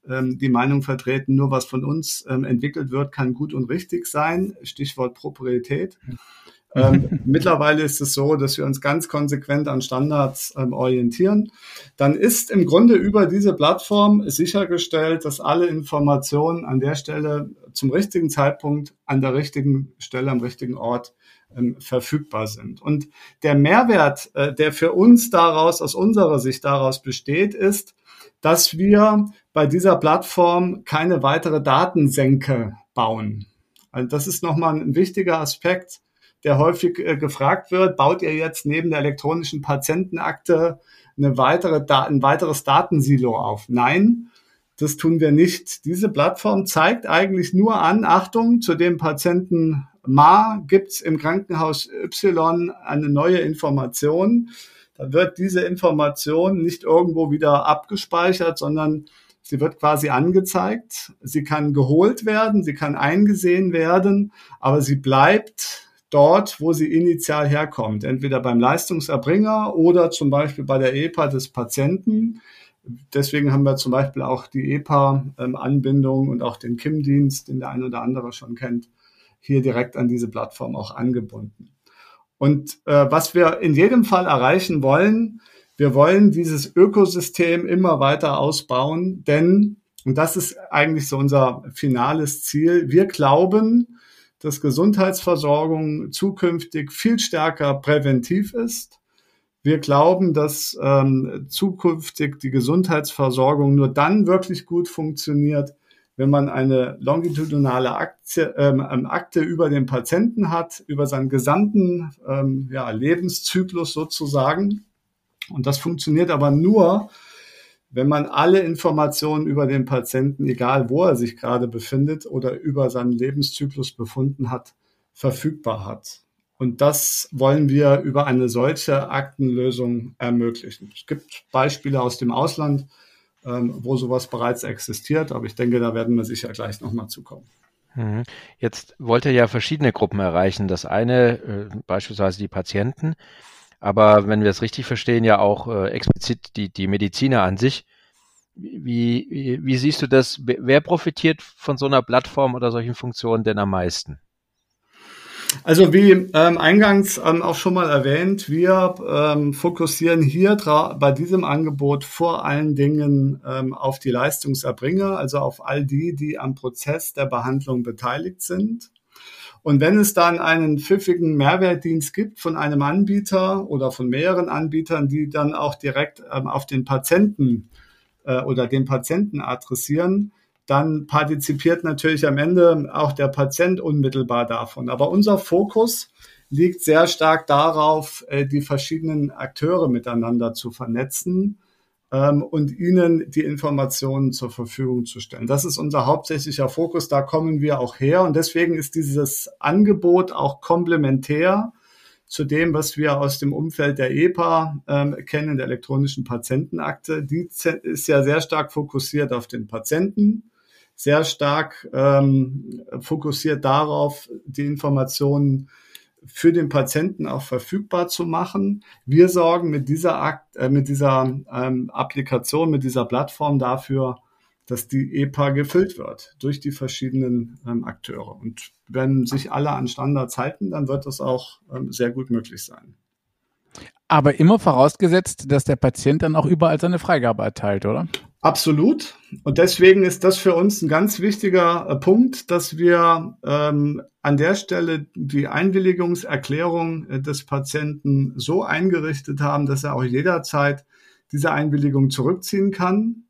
ähm, 0.09 0.37
die 0.37 0.49
Meinung 0.49 0.81
vertreten, 0.81 1.35
nur 1.35 1.51
was 1.51 1.65
von 1.65 1.83
uns 1.83 2.25
ähm, 2.29 2.43
entwickelt 2.43 2.91
wird, 2.91 3.11
kann 3.11 3.33
gut 3.33 3.53
und 3.53 3.69
richtig 3.69 4.07
sein. 4.07 4.55
Stichwort 4.63 5.15
Proprietät. 5.15 5.97
Ähm, 6.75 7.21
mittlerweile 7.25 7.81
ist 7.81 8.01
es 8.01 8.13
so, 8.13 8.35
dass 8.35 8.57
wir 8.57 8.65
uns 8.65 8.81
ganz 8.81 9.07
konsequent 9.07 9.67
an 9.67 9.81
Standards 9.81 10.53
ähm, 10.57 10.73
orientieren. 10.73 11.51
Dann 11.95 12.15
ist 12.15 12.51
im 12.51 12.65
Grunde 12.65 12.95
über 12.95 13.25
diese 13.25 13.53
Plattform 13.53 14.29
sichergestellt, 14.29 15.25
dass 15.25 15.39
alle 15.39 15.67
Informationen 15.67 16.65
an 16.65 16.79
der 16.79 16.95
Stelle 16.95 17.49
zum 17.73 17.91
richtigen 17.91 18.29
Zeitpunkt 18.29 18.93
an 19.05 19.21
der 19.21 19.33
richtigen 19.33 19.93
Stelle 19.97 20.29
am 20.29 20.41
richtigen 20.41 20.77
Ort 20.77 21.15
ähm, 21.55 21.77
verfügbar 21.79 22.47
sind. 22.47 22.81
Und 22.81 23.07
der 23.43 23.55
Mehrwert, 23.55 24.29
äh, 24.35 24.53
der 24.53 24.73
für 24.73 24.91
uns 24.91 25.29
daraus, 25.29 25.81
aus 25.81 25.95
unserer 25.95 26.39
Sicht 26.39 26.65
daraus 26.65 27.01
besteht, 27.01 27.53
ist, 27.53 27.95
dass 28.41 28.77
wir 28.77 29.25
bei 29.57 29.65
dieser 29.65 29.95
Plattform 29.95 30.83
keine 30.85 31.23
weitere 31.23 31.63
Datensenke 31.63 32.73
bauen. 32.93 33.47
Also 33.91 34.07
das 34.07 34.27
ist 34.27 34.43
nochmal 34.43 34.75
ein 34.75 34.93
wichtiger 34.93 35.39
Aspekt, 35.39 36.01
der 36.43 36.59
häufig 36.59 36.99
äh, 36.99 37.17
gefragt 37.17 37.71
wird. 37.71 37.97
Baut 37.97 38.21
ihr 38.21 38.35
jetzt 38.35 38.67
neben 38.67 38.91
der 38.91 38.99
elektronischen 38.99 39.63
Patientenakte 39.63 40.79
eine 41.17 41.39
weitere, 41.39 41.83
ein 41.91 42.21
weiteres 42.21 42.65
Datensilo 42.65 43.35
auf? 43.35 43.65
Nein, 43.67 44.29
das 44.77 44.95
tun 44.95 45.19
wir 45.19 45.31
nicht. 45.31 45.85
Diese 45.85 46.09
Plattform 46.09 46.67
zeigt 46.67 47.07
eigentlich 47.07 47.55
nur 47.55 47.81
an, 47.81 48.05
Achtung, 48.05 48.61
zu 48.61 48.75
dem 48.75 48.97
Patienten 48.97 49.87
Ma 50.05 50.61
gibt's 50.67 51.01
im 51.01 51.17
Krankenhaus 51.17 51.89
Y 51.91 52.69
eine 52.85 53.09
neue 53.09 53.39
Information 53.39 54.51
dann 54.97 55.13
wird 55.13 55.37
diese 55.37 55.61
Information 55.61 56.63
nicht 56.63 56.83
irgendwo 56.83 57.29
wieder 57.29 57.67
abgespeichert, 57.67 58.57
sondern 58.57 59.05
sie 59.47 59.61
wird 59.61 59.79
quasi 59.79 60.09
angezeigt. 60.09 61.13
Sie 61.21 61.43
kann 61.43 61.73
geholt 61.73 62.25
werden, 62.25 62.63
sie 62.63 62.73
kann 62.73 62.95
eingesehen 62.95 63.71
werden, 63.71 64.33
aber 64.59 64.81
sie 64.81 64.97
bleibt 64.97 65.87
dort, 66.09 66.59
wo 66.59 66.73
sie 66.73 66.91
initial 66.91 67.47
herkommt, 67.47 68.03
entweder 68.03 68.41
beim 68.41 68.59
Leistungserbringer 68.59 69.73
oder 69.75 70.09
zum 70.11 70.29
Beispiel 70.29 70.65
bei 70.65 70.77
der 70.77 70.93
EPA 70.93 71.27
des 71.27 71.47
Patienten. 71.49 72.41
Deswegen 73.13 73.53
haben 73.53 73.63
wir 73.63 73.77
zum 73.77 73.93
Beispiel 73.93 74.21
auch 74.21 74.47
die 74.47 74.73
EPA-Anbindung 74.73 76.27
und 76.27 76.41
auch 76.41 76.57
den 76.57 76.75
KIM-Dienst, 76.75 77.47
den 77.47 77.59
der 77.59 77.69
eine 77.69 77.85
oder 77.85 78.01
andere 78.01 78.33
schon 78.33 78.55
kennt, 78.55 78.89
hier 79.39 79.61
direkt 79.61 79.95
an 79.95 80.09
diese 80.09 80.27
Plattform 80.27 80.75
auch 80.75 80.93
angebunden. 80.95 81.69
Und 82.37 82.79
äh, 82.85 83.09
was 83.09 83.33
wir 83.33 83.59
in 83.61 83.73
jedem 83.73 84.03
Fall 84.03 84.25
erreichen 84.25 84.83
wollen, 84.83 85.41
wir 85.77 85.93
wollen 85.93 86.31
dieses 86.31 86.75
Ökosystem 86.75 87.67
immer 87.67 87.99
weiter 87.99 88.39
ausbauen, 88.39 89.23
denn, 89.25 89.77
und 90.05 90.17
das 90.17 90.35
ist 90.35 90.57
eigentlich 90.71 91.07
so 91.07 91.17
unser 91.17 91.63
finales 91.73 92.41
Ziel, 92.43 92.89
wir 92.89 93.05
glauben, 93.05 93.99
dass 94.39 94.61
Gesundheitsversorgung 94.61 96.11
zukünftig 96.11 96.91
viel 96.91 97.19
stärker 97.19 97.75
präventiv 97.75 98.53
ist. 98.53 98.99
Wir 99.63 99.79
glauben, 99.79 100.33
dass 100.33 100.77
ähm, 100.81 101.45
zukünftig 101.49 102.39
die 102.39 102.51
Gesundheitsversorgung 102.51 103.75
nur 103.75 103.89
dann 103.89 104.27
wirklich 104.27 104.65
gut 104.65 104.87
funktioniert, 104.87 105.75
wenn 106.15 106.29
man 106.29 106.49
eine 106.49 106.97
longitudinale 106.99 107.95
Aktie, 107.95 108.53
ähm, 108.57 108.85
ähm, 108.89 109.05
Akte 109.05 109.41
über 109.41 109.69
den 109.69 109.85
Patienten 109.85 110.51
hat, 110.51 110.83
über 110.87 111.05
seinen 111.05 111.29
gesamten 111.29 112.11
ähm, 112.27 112.69
ja, 112.71 112.89
Lebenszyklus 112.89 113.93
sozusagen. 113.93 114.86
Und 115.49 115.65
das 115.65 115.77
funktioniert 115.77 116.29
aber 116.29 116.51
nur, 116.51 117.09
wenn 117.89 118.07
man 118.07 118.25
alle 118.25 118.59
Informationen 118.59 119.47
über 119.47 119.65
den 119.65 119.85
Patienten, 119.85 120.47
egal 120.47 120.89
wo 120.89 121.05
er 121.05 121.15
sich 121.15 121.37
gerade 121.37 121.67
befindet 121.67 122.25
oder 122.25 122.59
über 122.59 122.89
seinen 122.89 123.11
Lebenszyklus 123.11 123.93
befunden 123.93 124.51
hat, 124.51 124.75
verfügbar 125.13 125.85
hat. 125.85 126.21
Und 126.57 126.81
das 126.81 127.29
wollen 127.31 127.69
wir 127.69 127.99
über 127.99 128.25
eine 128.25 128.49
solche 128.49 129.09
Aktenlösung 129.09 130.15
ermöglichen. 130.17 130.91
Es 130.93 131.05
gibt 131.05 131.45
Beispiele 131.51 132.01
aus 132.01 132.17
dem 132.17 132.31
Ausland, 132.31 132.87
ähm, 133.45 133.75
wo 133.83 133.95
sowas 133.95 134.27
bereits 134.27 134.63
existiert. 134.63 135.31
Aber 135.31 135.45
ich 135.45 135.55
denke, 135.55 135.79
da 135.79 135.93
werden 135.93 136.15
wir 136.15 136.23
sicher 136.23 136.49
gleich 136.49 136.81
nochmal 136.81 137.07
zukommen. 137.07 137.47
Mhm. 137.95 138.23
Jetzt 138.59 138.95
wollt 138.99 139.25
ihr 139.25 139.31
ja 139.31 139.47
verschiedene 139.47 139.91
Gruppen 139.91 140.19
erreichen. 140.19 140.67
Das 140.67 140.85
eine 140.85 141.37
äh, 141.39 141.69
beispielsweise 141.85 142.39
die 142.39 142.47
Patienten, 142.47 143.13
aber 143.79 144.27
wenn 144.27 144.41
wir 144.41 144.49
es 144.49 144.61
richtig 144.61 144.85
verstehen, 144.85 145.23
ja 145.23 145.39
auch 145.39 145.67
äh, 145.67 145.89
explizit 145.89 146.55
die, 146.55 146.69
die 146.69 146.87
Mediziner 146.87 147.43
an 147.43 147.57
sich. 147.57 147.85
Wie, 148.55 149.27
wie, 149.29 149.59
wie 149.63 149.77
siehst 149.77 150.01
du 150.01 150.07
das? 150.07 150.41
Wer 150.43 150.81
profitiert 150.81 151.41
von 151.41 151.77
so 151.77 151.85
einer 151.85 152.01
Plattform 152.01 152.55
oder 152.55 152.71
solchen 152.71 152.95
Funktionen 152.95 153.43
denn 153.43 153.59
am 153.59 153.69
meisten? 153.69 154.19
Also 155.63 155.93
wie 155.93 156.11
ähm, 156.11 156.57
eingangs 156.57 157.21
ähm, 157.23 157.41
auch 157.41 157.55
schon 157.55 157.73
mal 157.73 157.89
erwähnt, 157.89 158.49
wir 158.49 158.95
ähm, 159.07 159.53
fokussieren 159.53 160.21
hier 160.21 160.57
bei 160.99 161.11
diesem 161.11 161.43
Angebot 161.43 162.03
vor 162.03 162.45
allen 162.45 162.75
Dingen 162.75 163.41
ähm, 163.45 163.73
auf 163.73 163.99
die 163.99 164.11
Leistungserbringer, 164.11 165.17
also 165.17 165.39
auf 165.39 165.65
all 165.65 165.85
die, 165.85 166.15
die 166.15 166.37
am 166.37 166.55
Prozess 166.55 167.13
der 167.13 167.27
Behandlung 167.27 167.83
beteiligt 167.83 168.41
sind. 168.41 168.91
Und 169.67 169.81
wenn 169.81 169.99
es 169.99 170.13
dann 170.13 170.39
einen 170.39 170.79
pfiffigen 170.79 171.35
Mehrwertdienst 171.35 172.13
gibt 172.13 172.39
von 172.39 172.55
einem 172.55 172.81
Anbieter 172.81 173.69
oder 173.69 173.91
von 173.91 174.07
mehreren 174.07 174.47
Anbietern, 174.47 175.09
die 175.09 175.27
dann 175.27 175.53
auch 175.53 175.75
direkt 175.75 176.23
ähm, 176.31 176.47
auf 176.47 176.65
den 176.65 176.85
Patienten 176.85 177.69
äh, 178.23 178.41
oder 178.43 178.67
den 178.67 178.85
Patienten 178.85 179.41
adressieren, 179.41 180.31
dann 180.67 181.05
partizipiert 181.05 181.83
natürlich 181.83 182.25
am 182.25 182.37
Ende 182.37 182.89
auch 182.93 183.11
der 183.11 183.27
Patient 183.27 183.81
unmittelbar 183.81 184.45
davon. 184.45 184.87
Aber 184.87 185.09
unser 185.09 185.37
Fokus 185.37 186.13
liegt 186.49 186.81
sehr 186.81 187.05
stark 187.05 187.45
darauf, 187.45 188.23
äh, 188.29 188.45
die 188.45 188.61
verschiedenen 188.61 189.31
Akteure 189.31 189.89
miteinander 189.89 190.53
zu 190.53 190.71
vernetzen 190.71 191.59
ähm, 192.11 192.43
und 192.43 192.71
ihnen 192.71 193.29
die 193.29 193.43
Informationen 193.43 194.31
zur 194.31 194.49
Verfügung 194.49 195.05
zu 195.05 195.19
stellen. 195.19 195.47
Das 195.47 195.65
ist 195.65 195.77
unser 195.77 196.05
hauptsächlicher 196.05 196.69
Fokus, 196.69 197.07
da 197.07 197.21
kommen 197.21 197.61
wir 197.61 197.79
auch 197.79 197.99
her 197.99 198.23
und 198.23 198.35
deswegen 198.35 198.75
ist 198.75 198.95
dieses 198.95 199.49
Angebot 199.59 200.31
auch 200.31 200.61
komplementär 200.61 201.73
zu 202.25 202.43
dem, 202.43 202.73
was 202.73 202.97
wir 202.97 203.19
aus 203.21 203.39
dem 203.39 203.53
Umfeld 203.53 203.99
der 203.99 204.11
EPA 204.11 204.83
ähm, 204.87 205.15
kennen, 205.25 205.57
der 205.57 205.67
elektronischen 205.67 206.25
Patientenakte. 206.25 207.23
Die 207.23 207.47
ist 207.83 208.07
ja 208.07 208.23
sehr 208.23 208.41
stark 208.41 208.73
fokussiert 208.73 209.31
auf 209.31 209.47
den 209.47 209.67
Patienten 209.67 210.51
sehr 210.97 211.23
stark 211.23 211.87
ähm, 211.93 212.83
fokussiert 212.99 213.63
darauf, 213.63 214.27
die 214.45 214.65
Informationen 214.65 215.69
für 216.27 216.53
den 216.53 216.69
Patienten 216.69 217.27
auch 217.27 217.41
verfügbar 217.41 218.07
zu 218.07 218.25
machen. 218.25 218.83
Wir 219.05 219.29
sorgen 219.29 219.69
mit 219.69 219.89
dieser, 219.89 220.21
Akt, 220.21 220.55
äh, 220.55 220.69
mit 220.69 220.87
dieser 220.87 221.23
ähm, 221.51 221.89
Applikation, 221.91 222.69
mit 222.69 222.83
dieser 222.83 223.05
Plattform 223.05 223.59
dafür, 223.59 224.17
dass 224.67 224.87
die 224.87 225.15
EPA 225.21 225.51
gefüllt 225.51 225.97
wird 225.97 226.35
durch 226.39 226.59
die 226.59 226.71
verschiedenen 226.71 227.59
ähm, 227.65 227.85
Akteure. 227.85 228.35
Und 228.35 228.71
wenn 228.87 229.25
sich 229.25 229.51
alle 229.51 229.71
an 229.71 229.87
Standards 229.87 230.37
halten, 230.37 230.71
dann 230.71 230.87
wird 230.87 231.05
das 231.05 231.21
auch 231.21 231.61
ähm, 231.73 231.91
sehr 231.91 232.11
gut 232.11 232.29
möglich 232.29 232.63
sein. 232.65 232.95
Aber 234.09 234.39
immer 234.39 234.59
vorausgesetzt, 234.59 235.51
dass 235.51 235.63
der 235.63 235.75
Patient 235.75 236.21
dann 236.21 236.35
auch 236.35 236.45
überall 236.45 236.79
seine 236.79 236.99
Freigabe 236.99 237.43
erteilt, 237.43 237.85
oder? 237.85 238.07
Absolut. 238.47 239.15
Und 239.43 239.57
deswegen 239.57 240.05
ist 240.05 240.23
das 240.23 240.37
für 240.37 240.55
uns 240.55 240.81
ein 240.81 240.87
ganz 240.87 241.19
wichtiger 241.19 241.85
äh, 241.89 241.97
Punkt, 241.97 242.49
dass 242.49 242.77
wir 242.77 243.37
ähm, 243.43 244.01
an 244.21 244.37
der 244.37 244.55
Stelle 244.55 245.07
die 245.15 245.49
Einwilligungserklärung 245.49 247.09
äh, 247.09 247.19
des 247.19 247.45
Patienten 247.45 248.35
so 248.37 248.63
eingerichtet 248.63 249.41
haben, 249.41 249.65
dass 249.65 249.83
er 249.83 249.95
auch 249.95 250.03
jederzeit 250.05 250.85
diese 251.33 251.51
Einwilligung 251.51 252.09
zurückziehen 252.09 252.71
kann. 252.71 253.25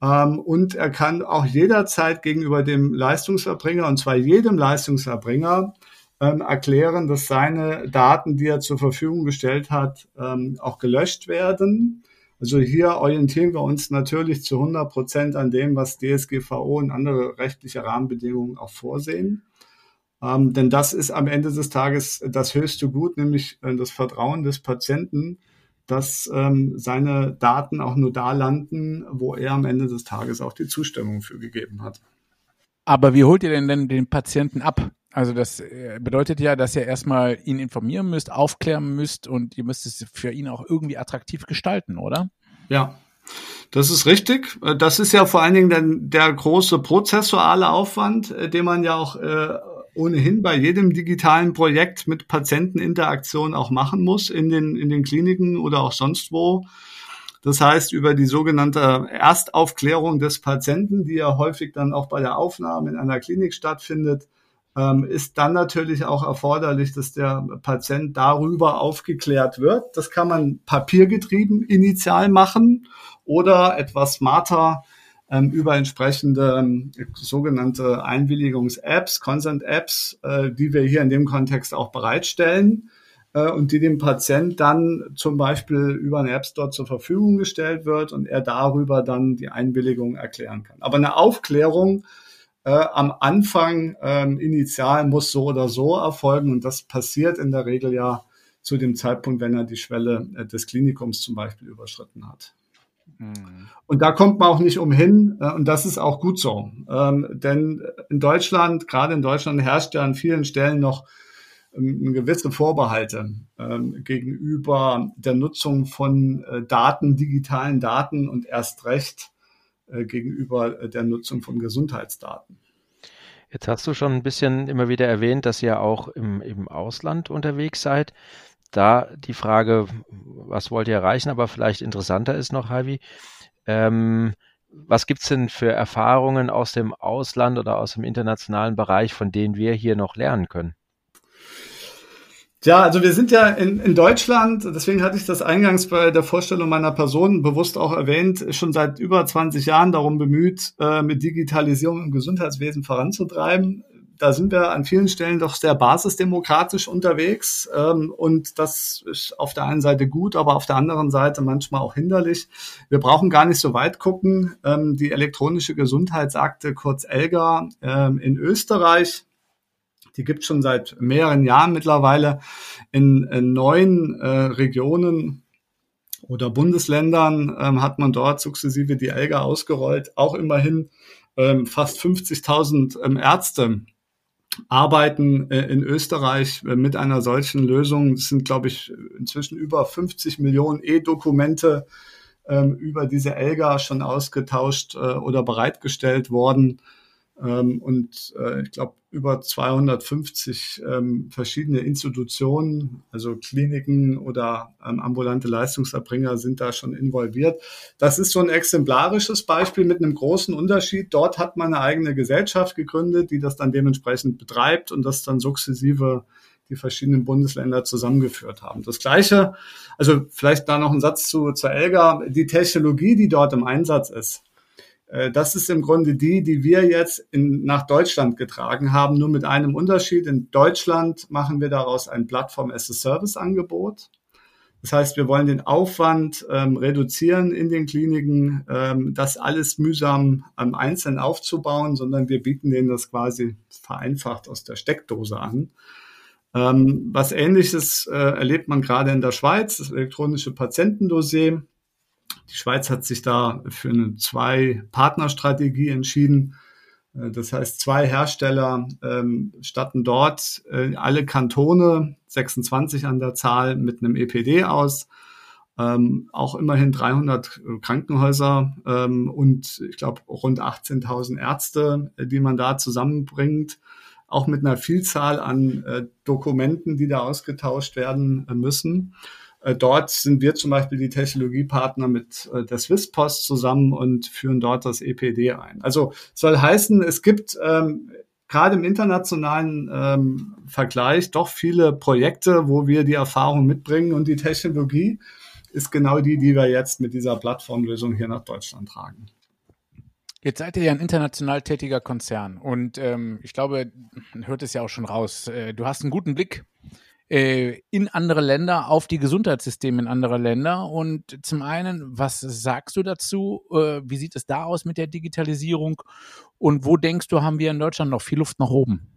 Ähm, 0.00 0.38
und 0.38 0.76
er 0.76 0.90
kann 0.90 1.22
auch 1.22 1.44
jederzeit 1.44 2.22
gegenüber 2.22 2.62
dem 2.62 2.94
Leistungserbringer, 2.94 3.88
und 3.88 3.96
zwar 3.96 4.14
jedem 4.14 4.56
Leistungserbringer, 4.58 5.74
ähm, 6.20 6.40
erklären, 6.40 7.08
dass 7.08 7.26
seine 7.26 7.90
Daten, 7.90 8.36
die 8.36 8.46
er 8.46 8.60
zur 8.60 8.78
Verfügung 8.78 9.24
gestellt 9.24 9.72
hat, 9.72 10.06
ähm, 10.16 10.56
auch 10.60 10.78
gelöscht 10.78 11.26
werden. 11.26 12.04
Also 12.38 12.58
hier 12.58 12.88
orientieren 12.96 13.54
wir 13.54 13.62
uns 13.62 13.90
natürlich 13.90 14.42
zu 14.42 14.58
100 14.58 14.90
Prozent 14.90 15.36
an 15.36 15.50
dem, 15.50 15.74
was 15.74 15.98
DSGVO 15.98 16.78
und 16.78 16.90
andere 16.90 17.38
rechtliche 17.38 17.82
Rahmenbedingungen 17.82 18.58
auch 18.58 18.70
vorsehen. 18.70 19.42
Ähm, 20.22 20.52
denn 20.52 20.70
das 20.70 20.92
ist 20.92 21.10
am 21.10 21.26
Ende 21.26 21.52
des 21.52 21.70
Tages 21.70 22.22
das 22.26 22.54
höchste 22.54 22.90
Gut, 22.90 23.16
nämlich 23.16 23.58
äh, 23.62 23.74
das 23.76 23.90
Vertrauen 23.90 24.42
des 24.42 24.60
Patienten, 24.60 25.38
dass 25.86 26.30
ähm, 26.32 26.72
seine 26.76 27.36
Daten 27.38 27.80
auch 27.80 27.96
nur 27.96 28.12
da 28.12 28.32
landen, 28.32 29.04
wo 29.10 29.34
er 29.34 29.52
am 29.52 29.64
Ende 29.64 29.86
des 29.86 30.04
Tages 30.04 30.40
auch 30.40 30.52
die 30.52 30.66
Zustimmung 30.66 31.22
für 31.22 31.38
gegeben 31.38 31.82
hat. 31.82 32.00
Aber 32.84 33.14
wie 33.14 33.24
holt 33.24 33.42
ihr 33.42 33.50
denn 33.50 33.68
denn 33.68 33.88
den 33.88 34.06
Patienten 34.06 34.62
ab? 34.62 34.90
Also 35.16 35.32
das 35.32 35.60
äh, 35.60 35.98
bedeutet 35.98 36.40
ja, 36.40 36.56
dass 36.56 36.76
ihr 36.76 36.84
erstmal 36.84 37.38
ihn 37.46 37.58
informieren 37.58 38.10
müsst, 38.10 38.30
aufklären 38.30 38.94
müsst 38.94 39.26
und 39.26 39.56
ihr 39.56 39.64
müsst 39.64 39.86
es 39.86 40.04
für 40.12 40.30
ihn 40.30 40.46
auch 40.46 40.62
irgendwie 40.68 40.98
attraktiv 40.98 41.46
gestalten, 41.46 41.96
oder? 41.96 42.28
Ja, 42.68 42.98
das 43.70 43.88
ist 43.88 44.04
richtig. 44.04 44.58
Äh, 44.62 44.76
das 44.76 45.00
ist 45.00 45.12
ja 45.12 45.24
vor 45.24 45.40
allen 45.40 45.54
Dingen 45.54 45.70
dann 45.70 46.10
der 46.10 46.30
große 46.30 46.80
prozessuale 46.80 47.70
Aufwand, 47.70 48.30
äh, 48.30 48.50
den 48.50 48.66
man 48.66 48.84
ja 48.84 48.94
auch 48.94 49.16
ohnehin 49.94 50.42
bei 50.42 50.54
jedem 50.54 50.92
digitalen 50.92 51.54
Projekt 51.54 52.06
mit 52.06 52.28
Patienteninteraktion 52.28 53.54
auch 53.54 53.70
machen 53.70 54.04
muss 54.04 54.28
in 54.28 54.50
den, 54.50 54.76
in 54.76 54.90
den 54.90 55.02
Kliniken 55.02 55.56
oder 55.56 55.80
auch 55.80 55.92
sonst 55.92 56.30
wo. 56.30 56.66
Das 57.40 57.62
heißt, 57.62 57.94
über 57.94 58.12
die 58.12 58.26
sogenannte 58.26 59.06
Erstaufklärung 59.10 60.18
des 60.18 60.42
Patienten, 60.42 61.04
die 61.04 61.14
ja 61.14 61.38
häufig 61.38 61.72
dann 61.72 61.94
auch 61.94 62.10
bei 62.10 62.20
der 62.20 62.36
Aufnahme 62.36 62.90
in 62.90 62.96
einer 62.98 63.18
Klinik 63.18 63.54
stattfindet, 63.54 64.28
ist 65.08 65.38
dann 65.38 65.54
natürlich 65.54 66.04
auch 66.04 66.22
erforderlich, 66.22 66.92
dass 66.92 67.12
der 67.12 67.46
Patient 67.62 68.16
darüber 68.16 68.80
aufgeklärt 68.80 69.58
wird. 69.58 69.96
Das 69.96 70.10
kann 70.10 70.28
man 70.28 70.60
papiergetrieben 70.66 71.62
initial 71.62 72.28
machen 72.28 72.86
oder 73.24 73.78
etwas 73.78 74.14
smarter 74.14 74.82
ähm, 75.30 75.50
über 75.50 75.76
entsprechende 75.76 76.56
ähm, 76.58 76.92
sogenannte 77.14 78.04
Einwilligungs-Apps, 78.04 79.20
Consent-Apps, 79.20 80.18
äh, 80.22 80.50
die 80.52 80.72
wir 80.72 80.82
hier 80.82 81.02
in 81.02 81.10
dem 81.10 81.24
Kontext 81.24 81.74
auch 81.74 81.90
bereitstellen 81.90 82.90
äh, 83.32 83.50
und 83.50 83.72
die 83.72 83.80
dem 83.80 83.98
Patient 83.98 84.60
dann 84.60 85.10
zum 85.14 85.36
Beispiel 85.36 85.90
über 85.90 86.20
eine 86.20 86.30
App 86.30 86.46
Store 86.46 86.70
zur 86.70 86.86
Verfügung 86.86 87.38
gestellt 87.38 87.84
wird 87.84 88.12
und 88.12 88.26
er 88.26 88.40
darüber 88.40 89.02
dann 89.02 89.36
die 89.36 89.48
Einwilligung 89.48 90.14
erklären 90.14 90.62
kann. 90.62 90.76
Aber 90.80 90.96
eine 90.96 91.16
Aufklärung 91.16 92.04
äh, 92.66 92.84
am 92.92 93.14
Anfang 93.20 93.96
ähm, 94.02 94.40
initial 94.40 95.06
muss 95.06 95.30
so 95.30 95.44
oder 95.44 95.68
so 95.68 95.96
erfolgen 95.96 96.50
und 96.50 96.64
das 96.64 96.82
passiert 96.82 97.38
in 97.38 97.52
der 97.52 97.64
Regel 97.64 97.94
ja 97.94 98.24
zu 98.60 98.76
dem 98.76 98.96
Zeitpunkt, 98.96 99.40
wenn 99.40 99.54
er 99.54 99.62
die 99.62 99.76
Schwelle 99.76 100.28
äh, 100.36 100.44
des 100.44 100.66
Klinikums 100.66 101.20
zum 101.20 101.36
Beispiel 101.36 101.68
überschritten 101.68 102.28
hat. 102.28 102.56
Mhm. 103.18 103.68
Und 103.86 104.02
da 104.02 104.10
kommt 104.10 104.40
man 104.40 104.48
auch 104.48 104.58
nicht 104.58 104.80
umhin 104.80 105.38
äh, 105.40 105.52
und 105.52 105.66
das 105.66 105.86
ist 105.86 105.96
auch 105.96 106.18
gut 106.18 106.40
so. 106.40 106.72
Ähm, 106.90 107.28
denn 107.34 107.82
in 108.10 108.18
Deutschland, 108.18 108.88
gerade 108.88 109.14
in 109.14 109.22
Deutschland 109.22 109.62
herrscht 109.62 109.94
ja 109.94 110.02
an 110.02 110.16
vielen 110.16 110.44
Stellen 110.44 110.80
noch 110.80 111.04
ähm, 111.72 112.12
gewisse 112.14 112.50
Vorbehalte 112.50 113.30
ähm, 113.60 114.02
gegenüber 114.02 115.08
der 115.16 115.34
Nutzung 115.34 115.86
von 115.86 116.42
äh, 116.42 116.62
Daten, 116.62 117.14
digitalen 117.14 117.78
Daten 117.78 118.28
und 118.28 118.44
erst 118.44 118.86
recht 118.86 119.30
gegenüber 119.86 120.80
äh, 120.80 120.88
der 120.88 121.02
Nutzung 121.02 121.42
von 121.42 121.58
Gesundheitsdaten. 121.58 122.58
Jetzt 123.50 123.68
hast 123.68 123.86
du 123.86 123.94
schon 123.94 124.12
ein 124.12 124.22
bisschen 124.22 124.68
immer 124.68 124.88
wieder 124.88 125.06
erwähnt, 125.06 125.46
dass 125.46 125.62
ihr 125.62 125.80
auch 125.80 126.08
im, 126.08 126.42
im 126.42 126.68
Ausland 126.68 127.30
unterwegs 127.30 127.80
seid. 127.80 128.12
Da 128.72 129.08
die 129.16 129.34
Frage, 129.34 129.86
was 130.08 130.70
wollt 130.70 130.88
ihr 130.88 130.96
erreichen, 130.96 131.30
aber 131.30 131.46
vielleicht 131.46 131.80
interessanter 131.80 132.34
ist 132.34 132.52
noch, 132.52 132.68
Heidi, 132.68 133.00
ähm, 133.66 134.34
was 134.68 135.06
gibt's 135.06 135.28
denn 135.28 135.48
für 135.48 135.70
Erfahrungen 135.70 136.50
aus 136.50 136.72
dem 136.72 136.92
Ausland 136.92 137.58
oder 137.58 137.78
aus 137.78 137.94
dem 137.94 138.04
internationalen 138.04 138.76
Bereich, 138.76 139.14
von 139.14 139.30
denen 139.30 139.54
wir 139.54 139.72
hier 139.72 139.96
noch 139.96 140.16
lernen 140.16 140.48
können? 140.48 140.74
Ja, 142.66 142.82
also 142.82 143.00
wir 143.00 143.12
sind 143.12 143.30
ja 143.30 143.46
in, 143.46 143.78
in 143.78 143.94
Deutschland, 143.94 144.64
deswegen 144.64 145.00
hatte 145.00 145.16
ich 145.16 145.24
das 145.24 145.40
eingangs 145.40 145.86
bei 145.86 146.10
der 146.10 146.24
Vorstellung 146.24 146.68
meiner 146.68 146.90
Person 146.90 147.40
bewusst 147.40 147.78
auch 147.78 147.92
erwähnt, 147.92 148.44
schon 148.50 148.72
seit 148.72 148.98
über 148.98 149.24
20 149.24 149.66
Jahren 149.66 149.92
darum 149.92 150.18
bemüht, 150.18 150.74
äh, 150.80 151.00
mit 151.02 151.22
Digitalisierung 151.22 152.02
im 152.02 152.10
Gesundheitswesen 152.10 152.82
voranzutreiben. 152.82 153.84
Da 154.18 154.32
sind 154.32 154.50
wir 154.50 154.72
an 154.72 154.84
vielen 154.84 155.06
Stellen 155.06 155.38
doch 155.38 155.54
sehr 155.54 155.76
basisdemokratisch 155.76 156.88
unterwegs 156.88 157.68
ähm, 157.72 158.12
und 158.16 158.58
das 158.58 159.04
ist 159.08 159.38
auf 159.38 159.54
der 159.54 159.66
einen 159.66 159.80
Seite 159.80 160.08
gut, 160.08 160.34
aber 160.34 160.56
auf 160.56 160.66
der 160.66 160.74
anderen 160.74 161.12
Seite 161.12 161.42
manchmal 161.42 161.82
auch 161.82 161.94
hinderlich. 161.94 162.48
Wir 162.88 162.98
brauchen 162.98 163.30
gar 163.30 163.44
nicht 163.44 163.60
so 163.60 163.74
weit 163.74 164.00
gucken. 164.00 164.56
Ähm, 164.64 164.96
die 164.96 165.12
elektronische 165.12 165.76
Gesundheitsakte, 165.76 166.74
kurz 166.74 167.04
ELGA, 167.08 167.68
ähm, 167.80 168.18
in 168.18 168.36
Österreich 168.36 169.24
die 170.16 170.24
gibt 170.24 170.40
es 170.40 170.46
schon 170.46 170.62
seit 170.62 170.96
mehreren 171.00 171.44
Jahren 171.44 171.72
mittlerweile 171.72 172.40
in, 172.92 173.24
in 173.24 173.52
neun 173.52 174.18
äh, 174.20 174.26
Regionen 174.28 175.42
oder 176.22 176.50
Bundesländern 176.50 177.56
ähm, 177.58 177.82
hat 177.82 177.98
man 177.98 178.12
dort 178.12 178.40
sukzessive 178.40 178.96
die 178.96 179.08
ELGA 179.08 179.40
ausgerollt. 179.40 180.16
Auch 180.16 180.34
immerhin 180.34 180.90
ähm, 181.36 181.66
fast 181.66 182.00
50.000 182.00 183.02
ähm, 183.04 183.16
Ärzte 183.16 183.82
arbeiten 184.68 185.50
äh, 185.50 185.66
in 185.66 185.82
Österreich 185.82 186.62
äh, 186.66 186.76
mit 186.76 186.96
einer 186.96 187.20
solchen 187.20 187.64
Lösung. 187.64 188.14
Es 188.14 188.28
sind, 188.28 188.44
glaube 188.44 188.68
ich, 188.68 188.92
inzwischen 189.18 189.56
über 189.58 189.84
50 189.84 190.38
Millionen 190.38 190.80
E-Dokumente 190.82 191.86
ähm, 192.48 192.74
über 192.76 193.06
diese 193.06 193.34
ELGA 193.34 193.78
schon 193.78 194.02
ausgetauscht 194.02 194.94
äh, 194.94 194.98
oder 194.98 195.42
bereitgestellt 195.42 196.30
worden. 196.30 196.80
Ähm, 197.42 197.82
und 197.82 198.34
äh, 198.38 198.62
ich 198.62 198.70
glaube, 198.72 198.94
über 199.10 199.40
250 199.40 200.82
ähm, 200.86 201.28
verschiedene 201.30 201.80
Institutionen, 201.80 203.02
also 203.10 203.36
Kliniken 203.36 204.18
oder 204.18 204.74
ähm, 204.84 205.00
ambulante 205.00 205.48
Leistungserbringer 205.48 206.36
sind 206.36 206.60
da 206.60 206.72
schon 206.72 206.94
involviert. 206.94 207.62
Das 207.98 208.18
ist 208.18 208.32
so 208.32 208.40
ein 208.40 208.50
exemplarisches 208.50 209.44
Beispiel 209.44 209.84
mit 209.84 210.02
einem 210.02 210.14
großen 210.14 210.54
Unterschied. 210.54 211.14
Dort 211.14 211.38
hat 211.38 211.56
man 211.56 211.72
eine 211.72 211.82
eigene 211.82 212.14
Gesellschaft 212.14 212.76
gegründet, 212.76 213.30
die 213.30 213.38
das 213.38 213.56
dann 213.56 213.72
dementsprechend 213.72 214.38
betreibt 214.38 214.92
und 214.92 215.02
das 215.02 215.22
dann 215.22 215.40
sukzessive 215.40 216.24
die 216.68 216.76
verschiedenen 216.76 217.24
Bundesländer 217.24 217.84
zusammengeführt 217.84 218.62
haben. 218.62 218.82
Das 218.82 218.98
Gleiche, 218.98 219.54
also 219.98 220.26
vielleicht 220.30 220.68
da 220.68 220.78
noch 220.78 220.90
ein 220.90 221.00
Satz 221.00 221.28
zu, 221.28 221.52
zur 221.52 221.70
ELGA, 221.70 222.22
die 222.28 222.46
Technologie, 222.46 223.14
die 223.14 223.28
dort 223.28 223.52
im 223.52 223.64
Einsatz 223.64 224.10
ist, 224.10 224.42
das 225.32 225.54
ist 225.54 225.70
im 225.70 225.82
Grunde 225.82 226.16
die, 226.16 226.42
die 226.42 226.64
wir 226.64 226.84
jetzt 226.84 227.24
in, 227.30 227.64
nach 227.64 227.86
Deutschland 227.86 228.36
getragen 228.36 228.92
haben, 228.92 229.18
nur 229.18 229.28
mit 229.28 229.44
einem 229.44 229.74
Unterschied. 229.74 230.26
In 230.26 230.50
Deutschland 230.50 231.30
machen 231.30 231.60
wir 231.60 231.68
daraus 231.68 232.08
ein 232.08 232.26
Plattform-as-a-Service-Angebot. 232.26 234.10
Das 234.82 234.92
heißt, 234.92 235.16
wir 235.16 235.26
wollen 235.26 235.46
den 235.46 235.62
Aufwand 235.62 236.46
ähm, 236.48 236.76
reduzieren 236.76 237.52
in 237.52 237.70
den 237.70 237.86
Kliniken, 237.86 238.64
ähm, 238.68 239.14
das 239.14 239.36
alles 239.36 239.78
mühsam 239.78 240.44
am 240.54 240.76
Einzelnen 240.76 241.18
aufzubauen, 241.18 241.96
sondern 241.96 242.28
wir 242.28 242.42
bieten 242.42 242.70
denen 242.70 242.88
das 242.88 243.10
quasi 243.10 243.56
vereinfacht 243.68 244.48
aus 244.48 244.62
der 244.62 244.76
Steckdose 244.76 245.40
an. 245.40 245.70
Ähm, 246.54 247.10
was 247.12 247.32
Ähnliches 247.32 248.06
äh, 248.06 248.14
erlebt 248.16 248.68
man 248.68 248.80
gerade 248.80 249.10
in 249.10 249.20
der 249.20 249.32
Schweiz, 249.32 249.78
das 249.78 249.90
elektronische 249.90 250.54
Patientendossier. 250.54 251.64
Die 252.48 252.54
Schweiz 252.54 252.90
hat 252.90 253.04
sich 253.04 253.22
da 253.22 253.62
für 253.68 253.90
eine 253.90 254.16
Zwei-Partner-Strategie 254.16 255.88
entschieden. 255.88 256.54
Äh, 257.14 257.30
das 257.30 257.52
heißt, 257.52 257.80
zwei 257.80 258.06
Hersteller 258.06 258.88
ähm, 259.02 259.52
statten 259.60 260.04
dort 260.04 260.62
äh, 260.70 260.94
alle 260.96 261.24
Kantone, 261.26 262.16
26 262.28 263.06
an 263.06 263.18
der 263.18 263.34
Zahl, 263.34 263.76
mit 263.76 264.02
einem 264.02 264.16
EPD 264.16 264.64
aus. 264.64 265.08
Ähm, 265.78 266.30
auch 266.32 266.54
immerhin 266.54 266.90
300 266.90 267.60
Krankenhäuser 267.82 268.74
ähm, 268.86 269.28
und 269.28 269.82
ich 269.90 269.98
glaube 269.98 270.22
rund 270.26 270.58
18.000 270.58 271.38
Ärzte, 271.38 272.12
äh, 272.16 272.26
die 272.26 272.40
man 272.40 272.56
da 272.56 272.78
zusammenbringt, 272.78 273.78
auch 274.26 274.46
mit 274.46 274.64
einer 274.64 274.76
Vielzahl 274.76 275.38
an 275.38 275.84
äh, 275.84 276.06
Dokumenten, 276.24 276.96
die 276.96 277.08
da 277.08 277.18
ausgetauscht 277.18 277.94
werden 277.96 278.46
äh, 278.48 278.54
müssen. 278.54 279.14
Äh, 279.66 279.74
dort 279.74 280.10
sind 280.10 280.42
wir 280.42 280.54
zum 280.54 280.70
Beispiel 280.70 280.96
die 280.96 281.08
Technologiepartner 281.08 282.06
mit 282.06 282.48
äh, 282.54 282.64
der 282.64 282.78
Swisspost 282.78 283.44
zusammen 283.44 283.92
und 283.92 284.26
führen 284.26 284.60
dort 284.60 284.84
das 284.84 285.00
EPD 285.00 285.52
ein. 285.52 285.82
Also 285.82 286.12
soll 286.34 286.58
heißen, 286.58 287.02
es 287.02 287.20
gibt 287.20 287.58
ähm, 287.60 288.12
gerade 288.46 288.76
im 288.76 288.84
internationalen 288.84 289.90
ähm, 289.92 290.54
Vergleich 290.68 291.32
doch 291.32 291.48
viele 291.48 291.92
Projekte, 291.92 292.68
wo 292.68 292.86
wir 292.86 293.02
die 293.02 293.14
Erfahrung 293.14 293.66
mitbringen 293.66 294.12
und 294.12 294.28
die 294.28 294.36
Technologie 294.36 295.18
ist 295.72 295.90
genau 295.90 296.20
die, 296.20 296.38
die 296.38 296.54
wir 296.54 296.70
jetzt 296.70 297.00
mit 297.00 297.12
dieser 297.12 297.34
Plattformlösung 297.34 298.14
hier 298.14 298.28
nach 298.28 298.44
Deutschland 298.44 298.88
tragen. 298.88 299.26
Jetzt 300.44 300.58
seid 300.58 300.76
ihr 300.76 300.84
ja 300.84 300.92
ein 300.92 301.00
international 301.00 301.60
tätiger 301.62 302.00
Konzern 302.00 302.58
und 302.58 302.98
ähm, 302.98 303.40
ich 303.42 303.52
glaube, 303.52 303.90
man 304.32 304.46
hört 304.46 304.62
es 304.62 304.74
ja 304.74 304.82
auch 304.82 304.88
schon 304.88 305.06
raus. 305.06 305.48
Äh, 305.48 305.74
du 305.74 305.86
hast 305.86 306.02
einen 306.02 306.12
guten 306.12 306.36
Blick 306.36 306.64
äh, 307.28 307.80
in 307.90 308.08
andere 308.08 308.40
Länder, 308.40 308.88
auf 308.88 309.06
die 309.06 309.18
Gesundheitssysteme 309.18 310.02
in 310.02 310.08
andere 310.08 310.38
Länder. 310.38 310.88
Und 310.88 311.38
zum 311.42 311.62
einen, 311.62 312.02
was 312.18 312.40
sagst 312.40 312.96
du 312.96 313.02
dazu? 313.02 313.62
Äh, 313.70 314.02
wie 314.04 314.16
sieht 314.16 314.36
es 314.36 314.46
da 314.46 314.64
aus 314.64 314.84
mit 314.84 314.98
der 314.98 315.06
Digitalisierung? 315.06 316.02
Und 316.58 316.84
wo 316.84 316.96
denkst 316.96 317.28
du, 317.28 317.42
haben 317.42 317.58
wir 317.58 317.70
in 317.70 317.78
Deutschland 317.78 318.10
noch 318.10 318.22
viel 318.22 318.38
Luft 318.38 318.58
nach 318.58 318.70
oben? 318.70 319.08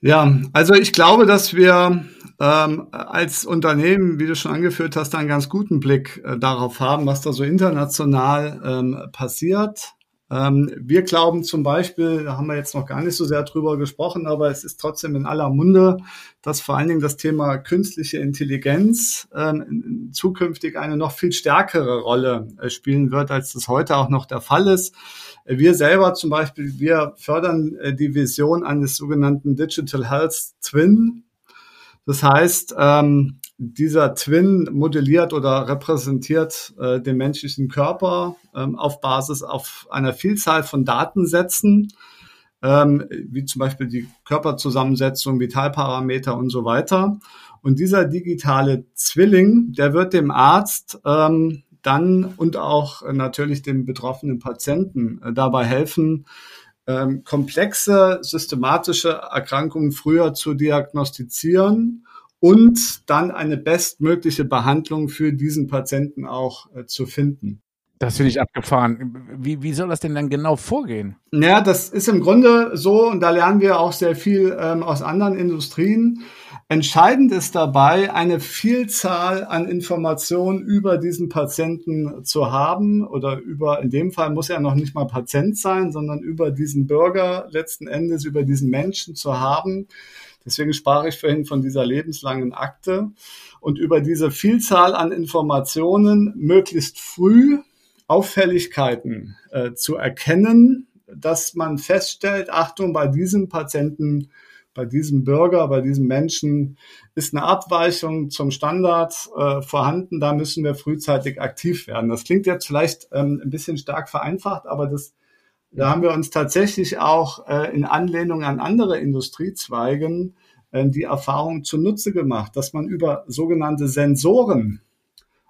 Ja, 0.00 0.40
also 0.52 0.74
ich 0.74 0.92
glaube, 0.92 1.26
dass 1.26 1.54
wir 1.54 2.04
ähm, 2.38 2.88
als 2.92 3.44
Unternehmen, 3.44 4.18
wie 4.20 4.26
du 4.26 4.36
schon 4.36 4.52
angeführt 4.52 4.94
hast, 4.96 5.14
einen 5.14 5.28
ganz 5.28 5.48
guten 5.48 5.80
Blick 5.80 6.22
äh, 6.24 6.38
darauf 6.38 6.80
haben, 6.80 7.06
was 7.06 7.22
da 7.22 7.32
so 7.32 7.44
international 7.44 8.60
ähm, 8.64 9.08
passiert. 9.12 9.95
Ähm, 10.28 10.72
wir 10.76 11.02
glauben 11.02 11.44
zum 11.44 11.62
Beispiel, 11.62 12.24
da 12.24 12.36
haben 12.36 12.48
wir 12.48 12.56
jetzt 12.56 12.74
noch 12.74 12.84
gar 12.84 13.00
nicht 13.00 13.14
so 13.14 13.24
sehr 13.24 13.44
drüber 13.44 13.76
gesprochen, 13.76 14.26
aber 14.26 14.50
es 14.50 14.64
ist 14.64 14.80
trotzdem 14.80 15.14
in 15.14 15.24
aller 15.24 15.50
Munde, 15.50 15.98
dass 16.42 16.60
vor 16.60 16.76
allen 16.76 16.88
Dingen 16.88 17.00
das 17.00 17.16
Thema 17.16 17.58
künstliche 17.58 18.18
Intelligenz 18.18 19.28
ähm, 19.34 20.10
zukünftig 20.12 20.76
eine 20.76 20.96
noch 20.96 21.12
viel 21.12 21.30
stärkere 21.30 22.00
Rolle 22.00 22.48
äh, 22.60 22.70
spielen 22.70 23.12
wird, 23.12 23.30
als 23.30 23.52
das 23.52 23.68
heute 23.68 23.96
auch 23.96 24.08
noch 24.08 24.26
der 24.26 24.40
Fall 24.40 24.66
ist. 24.66 24.94
Wir 25.44 25.74
selber 25.74 26.14
zum 26.14 26.30
Beispiel, 26.30 26.80
wir 26.80 27.14
fördern 27.16 27.76
äh, 27.80 27.94
die 27.94 28.14
Vision 28.14 28.64
eines 28.64 28.96
sogenannten 28.96 29.54
Digital 29.54 30.10
Health 30.10 30.54
Twin. 30.60 31.22
Das 32.04 32.24
heißt, 32.24 32.74
ähm, 32.76 33.38
dieser 33.58 34.14
Twin 34.14 34.68
modelliert 34.72 35.32
oder 35.32 35.68
repräsentiert 35.68 36.74
äh, 36.78 37.00
den 37.00 37.16
menschlichen 37.16 37.68
Körper 37.68 38.36
ähm, 38.54 38.76
auf 38.76 39.00
Basis 39.00 39.42
auf 39.42 39.86
einer 39.90 40.12
Vielzahl 40.12 40.62
von 40.62 40.84
Datensätzen, 40.84 41.92
ähm, 42.62 43.04
wie 43.28 43.44
zum 43.44 43.60
Beispiel 43.60 43.86
die 43.86 44.08
Körperzusammensetzung, 44.24 45.40
Vitalparameter 45.40 46.36
und 46.36 46.50
so 46.50 46.64
weiter. 46.64 47.18
Und 47.62 47.78
dieser 47.78 48.04
digitale 48.04 48.84
Zwilling, 48.94 49.72
der 49.72 49.94
wird 49.94 50.12
dem 50.12 50.30
Arzt 50.30 51.00
ähm, 51.04 51.62
dann 51.80 52.24
und 52.36 52.56
auch 52.56 53.10
natürlich 53.10 53.62
dem 53.62 53.86
betroffenen 53.86 54.38
Patienten 54.38 55.22
äh, 55.22 55.32
dabei 55.32 55.64
helfen, 55.64 56.26
ähm, 56.86 57.24
komplexe 57.24 58.18
systematische 58.20 59.10
Erkrankungen 59.10 59.92
früher 59.92 60.34
zu 60.34 60.54
diagnostizieren 60.54 62.05
und 62.40 63.08
dann 63.08 63.30
eine 63.30 63.56
bestmögliche 63.56 64.44
Behandlung 64.44 65.08
für 65.08 65.32
diesen 65.32 65.66
Patienten 65.66 66.26
auch 66.26 66.66
äh, 66.74 66.86
zu 66.86 67.06
finden. 67.06 67.62
Das 67.98 68.18
finde 68.18 68.28
ich 68.28 68.40
abgefahren. 68.40 69.26
Wie, 69.38 69.62
wie 69.62 69.72
soll 69.72 69.88
das 69.88 70.00
denn 70.00 70.14
dann 70.14 70.28
genau 70.28 70.56
vorgehen? 70.56 71.16
Ja, 71.32 71.62
das 71.62 71.88
ist 71.88 72.08
im 72.08 72.20
Grunde 72.20 72.72
so, 72.74 73.08
und 73.08 73.20
da 73.20 73.30
lernen 73.30 73.60
wir 73.60 73.80
auch 73.80 73.92
sehr 73.92 74.14
viel 74.14 74.54
ähm, 74.60 74.82
aus 74.82 75.00
anderen 75.00 75.34
Industrien. 75.34 76.22
Entscheidend 76.68 77.32
ist 77.32 77.54
dabei, 77.54 78.12
eine 78.12 78.40
Vielzahl 78.40 79.44
an 79.44 79.66
Informationen 79.66 80.62
über 80.62 80.98
diesen 80.98 81.28
Patienten 81.30 82.24
zu 82.24 82.50
haben 82.50 83.06
oder 83.06 83.38
über, 83.38 83.80
in 83.80 83.88
dem 83.88 84.12
Fall 84.12 84.30
muss 84.30 84.50
er 84.50 84.60
noch 84.60 84.74
nicht 84.74 84.94
mal 84.94 85.06
Patient 85.06 85.56
sein, 85.56 85.90
sondern 85.90 86.18
über 86.18 86.50
diesen 86.50 86.86
Bürger 86.86 87.46
letzten 87.50 87.86
Endes, 87.86 88.24
über 88.24 88.42
diesen 88.42 88.68
Menschen 88.68 89.14
zu 89.14 89.40
haben, 89.40 89.86
Deswegen 90.46 90.72
sprach 90.72 91.04
ich 91.04 91.18
vorhin 91.18 91.44
von 91.44 91.60
dieser 91.60 91.84
lebenslangen 91.84 92.54
Akte 92.54 93.10
und 93.60 93.78
über 93.78 94.00
diese 94.00 94.30
Vielzahl 94.30 94.94
an 94.94 95.12
Informationen 95.12 96.32
möglichst 96.36 97.00
früh 97.00 97.58
Auffälligkeiten 98.06 99.36
äh, 99.50 99.72
zu 99.72 99.96
erkennen, 99.96 100.86
dass 101.12 101.54
man 101.54 101.78
feststellt, 101.78 102.50
Achtung, 102.50 102.92
bei 102.92 103.08
diesem 103.08 103.48
Patienten, 103.48 104.30
bei 104.74 104.84
diesem 104.84 105.24
Bürger, 105.24 105.66
bei 105.68 105.80
diesem 105.80 106.06
Menschen 106.06 106.78
ist 107.16 107.34
eine 107.34 107.44
Abweichung 107.44 108.30
zum 108.30 108.50
Standard 108.52 109.14
äh, 109.36 109.62
vorhanden, 109.62 110.20
da 110.20 110.32
müssen 110.32 110.62
wir 110.62 110.74
frühzeitig 110.74 111.40
aktiv 111.40 111.88
werden. 111.88 112.10
Das 112.10 112.24
klingt 112.24 112.46
jetzt 112.46 112.66
vielleicht 112.66 113.08
ähm, 113.12 113.40
ein 113.42 113.50
bisschen 113.50 113.78
stark 113.78 114.08
vereinfacht, 114.08 114.66
aber 114.66 114.86
das 114.86 115.14
da 115.76 115.90
haben 115.90 116.02
wir 116.02 116.12
uns 116.12 116.30
tatsächlich 116.30 116.98
auch 116.98 117.46
äh, 117.48 117.74
in 117.74 117.84
Anlehnung 117.84 118.42
an 118.42 118.60
andere 118.60 118.98
Industriezweigen 118.98 120.36
äh, 120.72 120.88
die 120.88 121.04
Erfahrung 121.04 121.64
zunutze 121.64 122.12
gemacht, 122.12 122.56
dass 122.56 122.72
man 122.72 122.88
über 122.88 123.24
sogenannte 123.28 123.88
Sensoren 123.88 124.80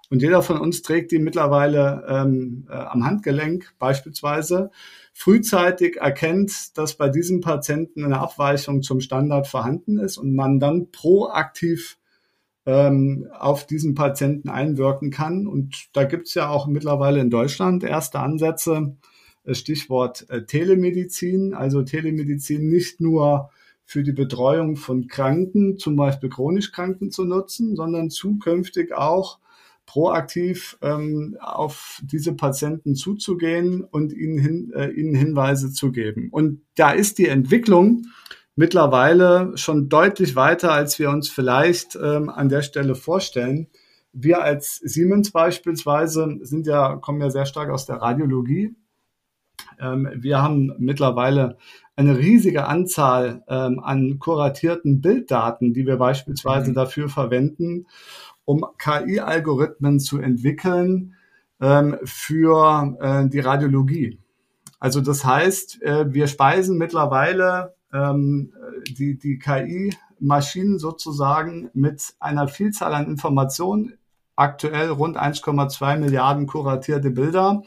und 0.09 0.21
jeder 0.21 0.41
von 0.41 0.59
uns 0.59 0.81
trägt 0.81 1.11
die 1.11 1.19
mittlerweile 1.19 2.05
ähm, 2.07 2.65
äh, 2.69 2.73
am 2.73 3.05
Handgelenk 3.05 3.73
beispielsweise, 3.77 4.71
frühzeitig 5.13 5.97
erkennt, 5.97 6.77
dass 6.77 6.95
bei 6.95 7.09
diesem 7.09 7.41
Patienten 7.41 8.05
eine 8.05 8.19
Abweichung 8.19 8.83
zum 8.83 9.01
Standard 9.01 9.47
vorhanden 9.47 9.97
ist 9.97 10.17
und 10.17 10.33
man 10.33 10.59
dann 10.59 10.91
proaktiv 10.91 11.97
ähm, 12.65 13.27
auf 13.37 13.65
diesen 13.65 13.95
Patienten 13.95 14.49
einwirken 14.49 15.11
kann. 15.11 15.45
Und 15.45 15.89
da 15.93 16.05
gibt 16.05 16.27
es 16.27 16.35
ja 16.35 16.49
auch 16.49 16.67
mittlerweile 16.67 17.19
in 17.19 17.29
Deutschland 17.29 17.83
erste 17.83 18.19
Ansätze, 18.19 18.95
Stichwort 19.53 20.29
äh, 20.29 20.45
Telemedizin, 20.45 21.53
also 21.53 21.81
Telemedizin 21.83 22.69
nicht 22.69 23.01
nur 23.01 23.49
für 23.85 24.03
die 24.03 24.11
Betreuung 24.11 24.75
von 24.75 25.07
Kranken, 25.07 25.77
zum 25.77 25.95
Beispiel 25.95 26.29
chronisch 26.29 26.71
Kranken 26.73 27.09
zu 27.09 27.23
nutzen, 27.23 27.75
sondern 27.75 28.09
zukünftig 28.09 28.93
auch 28.93 29.39
proaktiv 29.85 30.77
ähm, 30.81 31.37
auf 31.39 32.01
diese 32.03 32.33
Patienten 32.33 32.95
zuzugehen 32.95 33.85
und 33.85 34.11
ihnen, 34.11 34.37
hin, 34.37 34.73
äh, 34.75 34.89
ihnen 34.89 35.15
Hinweise 35.15 35.71
zu 35.71 35.93
geben. 35.93 36.27
Und 36.29 36.61
da 36.75 36.91
ist 36.91 37.17
die 37.17 37.29
Entwicklung 37.29 38.07
mittlerweile 38.57 39.53
schon 39.55 39.87
deutlich 39.87 40.35
weiter, 40.35 40.73
als 40.73 40.99
wir 40.99 41.09
uns 41.09 41.29
vielleicht 41.29 41.95
ähm, 41.95 42.29
an 42.29 42.49
der 42.49 42.63
Stelle 42.63 42.95
vorstellen. 42.95 43.67
Wir 44.11 44.41
als 44.41 44.75
Siemens 44.83 45.31
beispielsweise 45.31 46.39
sind 46.41 46.67
ja, 46.67 46.97
kommen 46.97 47.21
ja 47.21 47.29
sehr 47.29 47.45
stark 47.45 47.69
aus 47.69 47.85
der 47.85 47.97
Radiologie 47.97 48.75
ähm, 49.79 50.09
wir 50.15 50.41
haben 50.41 50.73
mittlerweile 50.77 51.57
eine 51.95 52.17
riesige 52.17 52.67
Anzahl 52.67 53.43
ähm, 53.47 53.79
an 53.79 54.19
kuratierten 54.19 55.01
Bilddaten, 55.01 55.73
die 55.73 55.85
wir 55.85 55.97
beispielsweise 55.97 56.71
mhm. 56.71 56.75
dafür 56.75 57.09
verwenden, 57.09 57.87
um 58.45 58.65
KI-Algorithmen 58.77 59.99
zu 59.99 60.19
entwickeln 60.19 61.15
ähm, 61.59 61.97
für 62.03 62.97
äh, 63.01 63.27
die 63.27 63.39
Radiologie. 63.39 64.19
Also 64.79 65.01
das 65.01 65.25
heißt, 65.25 65.81
äh, 65.81 66.13
wir 66.13 66.27
speisen 66.27 66.77
mittlerweile 66.77 67.73
ähm, 67.91 68.53
die, 68.87 69.17
die 69.17 69.39
KI-Maschinen 69.39 70.77
sozusagen 70.77 71.69
mit 71.73 72.13
einer 72.19 72.47
Vielzahl 72.47 72.93
an 72.93 73.07
Informationen, 73.07 73.97
aktuell 74.35 74.89
rund 74.89 75.17
1,2 75.17 75.97
Milliarden 75.97 76.45
kuratierte 76.45 77.09
Bilder 77.09 77.63